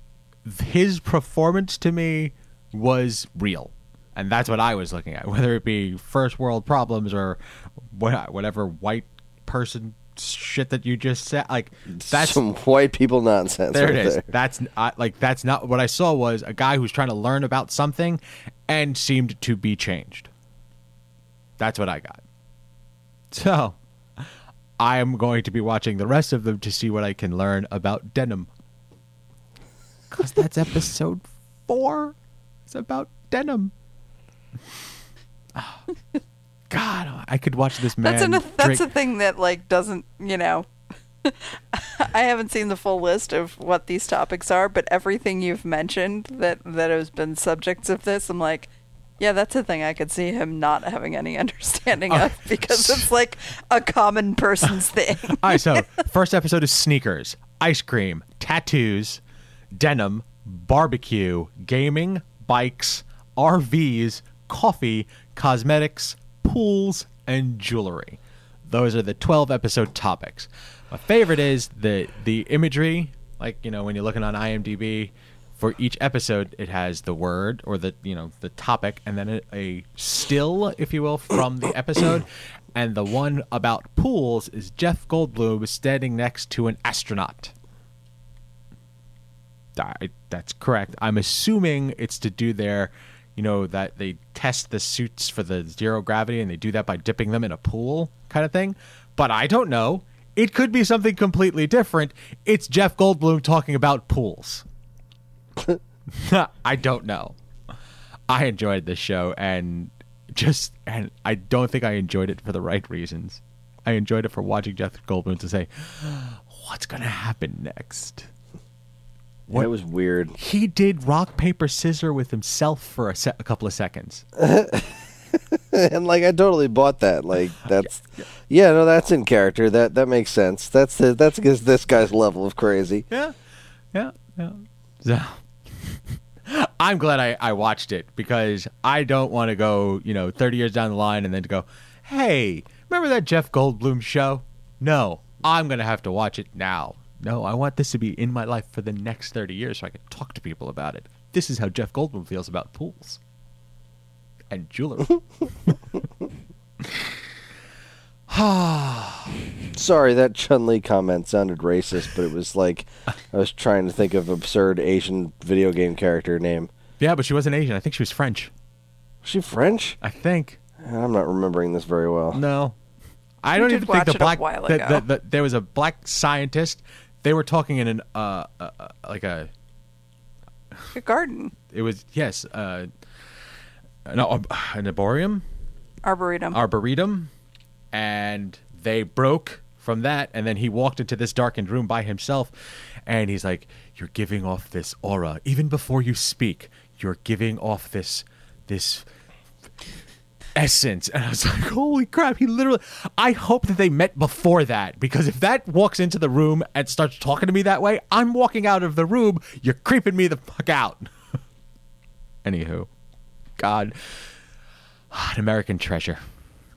[0.62, 2.32] His performance to me
[2.72, 3.70] was real,
[4.16, 5.26] and that's what I was looking at.
[5.28, 7.38] Whether it be first world problems or
[7.98, 9.04] whatever white
[9.46, 9.94] person
[10.24, 11.70] shit that you just said, like
[12.10, 13.72] that's some white people nonsense.
[13.74, 14.14] there right it is.
[14.14, 14.24] There.
[14.28, 16.12] That's I, like that's not what I saw.
[16.12, 18.20] Was a guy who's trying to learn about something
[18.68, 20.28] and seemed to be changed.
[21.58, 22.22] That's what I got.
[23.30, 23.74] So,
[24.78, 27.36] I am going to be watching the rest of them to see what I can
[27.36, 28.48] learn about denim.
[30.10, 31.20] Cause that's episode
[31.66, 32.14] four.
[32.64, 33.72] It's about denim.
[36.72, 38.12] God, I could watch this man.
[38.12, 40.66] that's an, that's a thing that like doesn't you know.
[42.14, 46.24] I haven't seen the full list of what these topics are, but everything you've mentioned
[46.32, 48.68] that that has been subjects of this, I'm like,
[49.20, 52.16] yeah, that's a thing I could see him not having any understanding Oh.
[52.26, 53.36] of uh, because it's like
[53.70, 55.16] a common person's thing.
[55.30, 59.20] All right, so first episode is sneakers, ice cream, tattoos,
[59.76, 63.04] denim, barbecue, gaming, bikes,
[63.38, 68.18] RVs, coffee, cosmetics, pools, and jewelry.
[68.68, 70.48] Those are the 12 episode topics.
[70.90, 75.10] My favorite is the the imagery, like you know when you're looking on IMDb
[75.54, 79.40] for each episode it has the word or the you know the topic and then
[79.52, 82.24] a, still if you will from the episode
[82.74, 87.52] and the one about pools is Jeff Goldblum standing next to an astronaut.
[89.78, 90.94] I, that's correct.
[90.98, 92.90] I'm assuming it's to do their,
[93.34, 96.86] you know, that they test the suits for the zero gravity and they do that
[96.86, 98.76] by dipping them in a pool kind of thing.
[99.16, 100.02] But I don't know.
[100.34, 102.12] It could be something completely different.
[102.46, 104.64] It's Jeff Goldblum talking about pools.
[106.64, 107.34] I don't know.
[108.28, 109.90] I enjoyed this show and
[110.32, 113.42] just and I don't think I enjoyed it for the right reasons.
[113.84, 115.68] I enjoyed it for watching Jeff Goldblum to say,
[116.66, 118.26] "What's going to happen next?"
[119.60, 120.30] It was weird.
[120.36, 124.24] He did rock paper scissor with himself for a, se- a couple of seconds.
[125.72, 127.24] and like I totally bought that.
[127.24, 128.02] Like that's
[128.48, 129.68] yeah, no, that's in character.
[129.70, 130.68] That that makes sense.
[130.68, 133.04] That's the, that's against this guy's level of crazy.
[133.10, 133.32] Yeah,
[133.94, 134.52] yeah, yeah.
[135.00, 135.18] So,
[136.80, 140.56] I'm glad I, I watched it because I don't want to go, you know, 30
[140.56, 141.64] years down the line and then to go,
[142.04, 144.42] hey, remember that Jeff Goldblum show?
[144.80, 146.94] No, I'm going to have to watch it now.
[147.22, 149.86] No, I want this to be in my life for the next 30 years so
[149.86, 151.08] I can talk to people about it.
[151.32, 153.20] This is how Jeff Goldblum feels about pools
[154.50, 155.06] and jewelry.
[159.76, 163.92] Sorry, that Chun Li comment sounded racist, but it was like I was trying to
[163.92, 166.70] think of absurd Asian video game character name.
[166.98, 167.74] yeah, but she wasn't Asian.
[167.76, 168.50] I think she was French.
[169.20, 169.98] Was she French?
[170.02, 170.58] I think.
[170.84, 172.32] I'm not remembering this very well.
[172.32, 172.74] No,
[173.44, 174.40] I don't even think the black.
[174.40, 176.82] while the- the- the- there was a black scientist.
[177.22, 179.48] They were talking in an uh, uh uh, like a.
[180.94, 181.54] A garden.
[181.72, 182.86] It was yes, uh,
[184.14, 184.42] no,
[184.74, 185.42] an arboreum,
[186.02, 186.56] Arboretum.
[186.56, 187.28] arboretum,
[187.92, 192.50] and they broke from that, and then he walked into this darkened room by himself,
[193.06, 196.70] and he's like, "You're giving off this aura, even before you speak.
[196.98, 198.24] You're giving off this,
[198.66, 199.04] this."
[200.54, 202.78] Essence and i was like holy crap he literally
[203.16, 206.88] i hope that they met before that because if that walks into the room and
[206.88, 210.26] starts talking to me that way i'm walking out of the room you're creeping me
[210.26, 210.98] the fuck out
[212.44, 212.86] anywho
[213.56, 213.92] god
[215.12, 216.18] an american treasure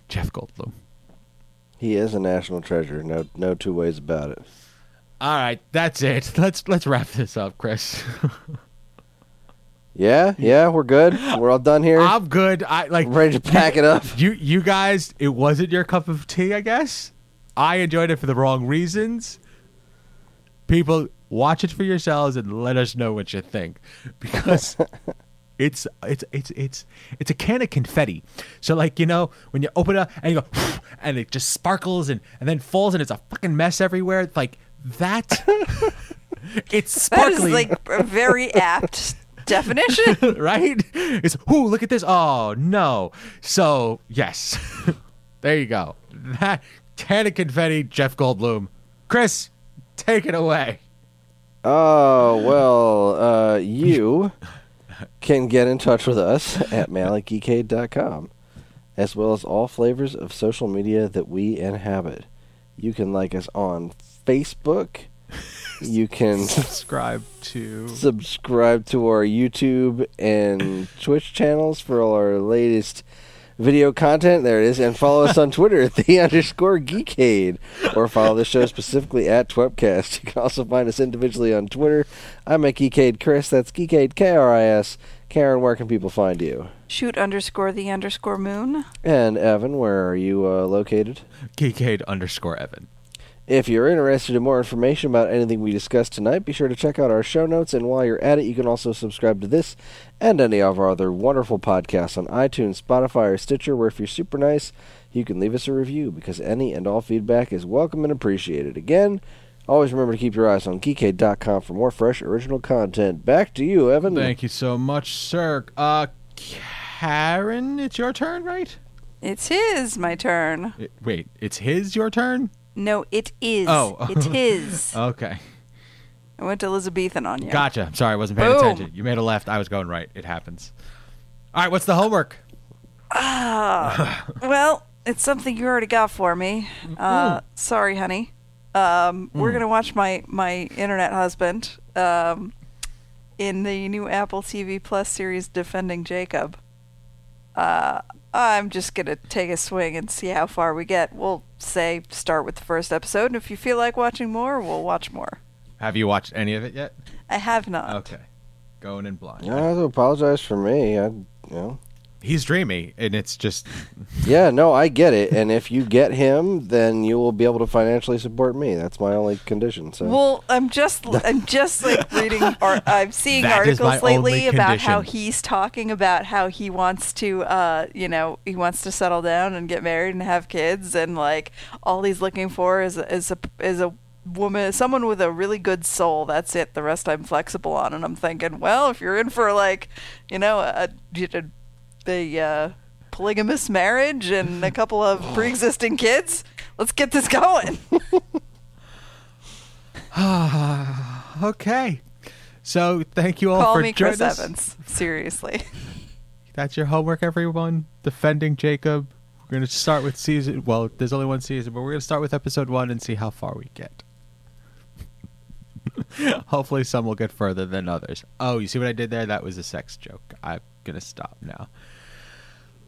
[0.07, 0.71] jeff goldblum
[1.77, 3.03] He is a national treasure.
[3.03, 4.41] No, no two ways about it.
[5.19, 8.03] all right that's it let's let's wrap this up chris
[9.97, 11.13] Yeah, yeah, we're good.
[11.37, 12.01] We're all done here.
[12.01, 14.03] i'm good i like ready to pack it up.
[14.17, 17.11] you you guys it wasn't your cup of tea i guess
[17.55, 19.39] i enjoyed it for the wrong reasons
[20.67, 23.79] people watch it for yourselves and let us know what you think
[24.19, 24.75] because
[25.57, 26.85] it's it's it's it's
[27.19, 28.23] it's a can of confetti
[28.61, 30.47] so like you know when you open it up and you go
[31.01, 34.35] and it just sparkles and and then falls and it's a fucking mess everywhere it's
[34.35, 35.43] like that
[36.71, 37.29] it's sparkly.
[37.29, 39.15] that is sparkly like a very apt
[39.45, 40.35] definition.
[40.37, 40.83] right?
[40.93, 42.03] It's ooh, look at this.
[42.05, 43.11] Oh no.
[43.41, 44.57] So yes,
[45.41, 45.95] there you go.
[46.39, 46.63] That
[46.95, 48.69] can of confetti, Jeff Goldblum.
[49.07, 49.49] Chris,
[49.95, 50.79] take it away.
[51.63, 54.31] Oh well, uh, you
[55.21, 58.29] can get in touch with us at malikgeekade.com,
[58.95, 62.25] as well as all flavors of social media that we inhabit.
[62.77, 63.93] You can like us on
[64.25, 65.05] Facebook.
[65.81, 67.87] You can Subscribe to.
[67.89, 73.03] subscribe to our YouTube and Twitch channels for all our latest
[73.57, 74.43] video content.
[74.43, 74.79] There it is.
[74.79, 77.57] And follow us on Twitter at the underscore geekade.
[77.95, 80.23] Or follow the show specifically at Twepcast.
[80.23, 82.05] You can also find us individually on Twitter.
[82.45, 83.49] I'm at Geekade Chris.
[83.49, 84.97] That's Geekade K R I S.
[85.29, 86.67] Karen, where can people find you?
[86.87, 88.85] Shoot underscore the underscore moon.
[89.03, 91.21] And Evan, where are you uh, located?
[91.57, 92.87] Geekade underscore Evan.
[93.47, 96.97] If you're interested in more information about anything we discussed tonight, be sure to check
[96.97, 97.75] out our show notes.
[97.75, 99.75] And while you're at it, you can also subscribe to this
[100.19, 104.07] and any of our other wonderful podcasts on iTunes, Spotify, or Stitcher, where if you're
[104.07, 104.73] super nice,
[105.11, 108.77] you can leave us a review because any and all feedback is welcome and appreciated.
[108.77, 109.21] Again,
[109.67, 113.25] always remember to keep your eyes on geekade.com for more fresh original content.
[113.25, 114.15] Back to you, Evan.
[114.15, 115.65] Thank you so much, sir.
[115.77, 118.75] Uh, Karen, it's your turn, right?
[119.21, 120.73] It's his, my turn.
[120.79, 122.49] It- wait, it's his your turn?
[122.75, 123.67] No, it is.
[123.69, 123.97] Oh.
[124.09, 124.95] It's.
[124.95, 125.37] Okay.
[126.37, 127.49] I went Elizabethan on you.
[127.49, 127.91] Gotcha.
[127.93, 128.59] Sorry, I wasn't paying Boom.
[128.65, 128.91] attention.
[128.93, 129.47] You made a left.
[129.47, 130.09] I was going right.
[130.13, 130.73] It happens.
[131.53, 132.35] All right, what's the homework?
[133.11, 136.67] Ah, well, it's something you already got for me.
[136.97, 138.33] Uh, sorry, honey.
[138.73, 142.51] Um, We're gonna watch my my internet husband um,
[143.37, 146.57] in the new Apple TV Plus series Defending Jacob.
[147.55, 148.01] Uh,
[148.35, 151.13] I'm just gonna take a swing and see how far we get.
[151.13, 154.83] We'll say start with the first episode, and if you feel like watching more, we'll
[154.83, 155.39] watch more.
[155.77, 156.93] Have you watched any of it yet?
[157.29, 157.95] I have not.
[157.97, 158.21] Okay.
[158.81, 159.45] Going in blind.
[159.45, 160.99] You don't have to apologize for me.
[160.99, 161.79] I, you know.
[162.25, 163.67] He's dreamy, and it's just
[164.25, 165.31] Yeah, no, I get it.
[165.31, 168.73] And if you get him, then you will be able to financially support me.
[168.73, 169.93] That's my only condition.
[169.93, 174.47] So Well, I'm just I'm just like reading or I'm seeing That is articles lately
[174.47, 178.91] about how he's talking about how he wants to uh you know, he wants to
[178.91, 181.51] settle down and get married and have kids and like
[181.83, 183.93] all he's looking for is a, is a is a
[184.25, 186.25] woman someone with a really good soul.
[186.25, 186.73] That's it.
[186.73, 189.89] The rest I'm flexible on and I'm thinking, well, if you're in for like,
[190.31, 191.43] you know, a a,
[192.09, 192.69] a uh,
[193.11, 196.43] polygamous marriage and a couple of pre-existing kids,
[196.77, 197.77] let's get this going.
[201.43, 202.01] okay.
[202.63, 204.39] So thank you all Call for me joining Chris us.
[204.39, 204.75] Evans.
[204.87, 205.61] Seriously.
[206.53, 207.85] That's your homework, everyone.
[208.01, 209.07] Defending Jacob.
[209.43, 210.63] We're going to start with season.
[210.63, 213.15] Well, there's only one season, but we're going to start with episode one and see
[213.15, 214.03] how far we get.
[216.47, 218.25] Hopefully, some will get further than others.
[218.39, 219.25] Oh, you see what I did there?
[219.25, 220.33] That was a sex joke.
[220.41, 221.67] I'm going to stop now.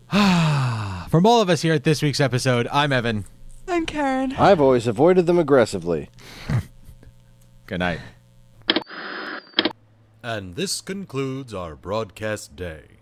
[0.12, 3.26] From all of us here at this week's episode, I'm Evan.
[3.68, 4.32] I'm Karen.
[4.34, 6.10] I've always avoided them aggressively.
[7.66, 8.00] Good night.
[10.24, 12.97] And this concludes our broadcast day.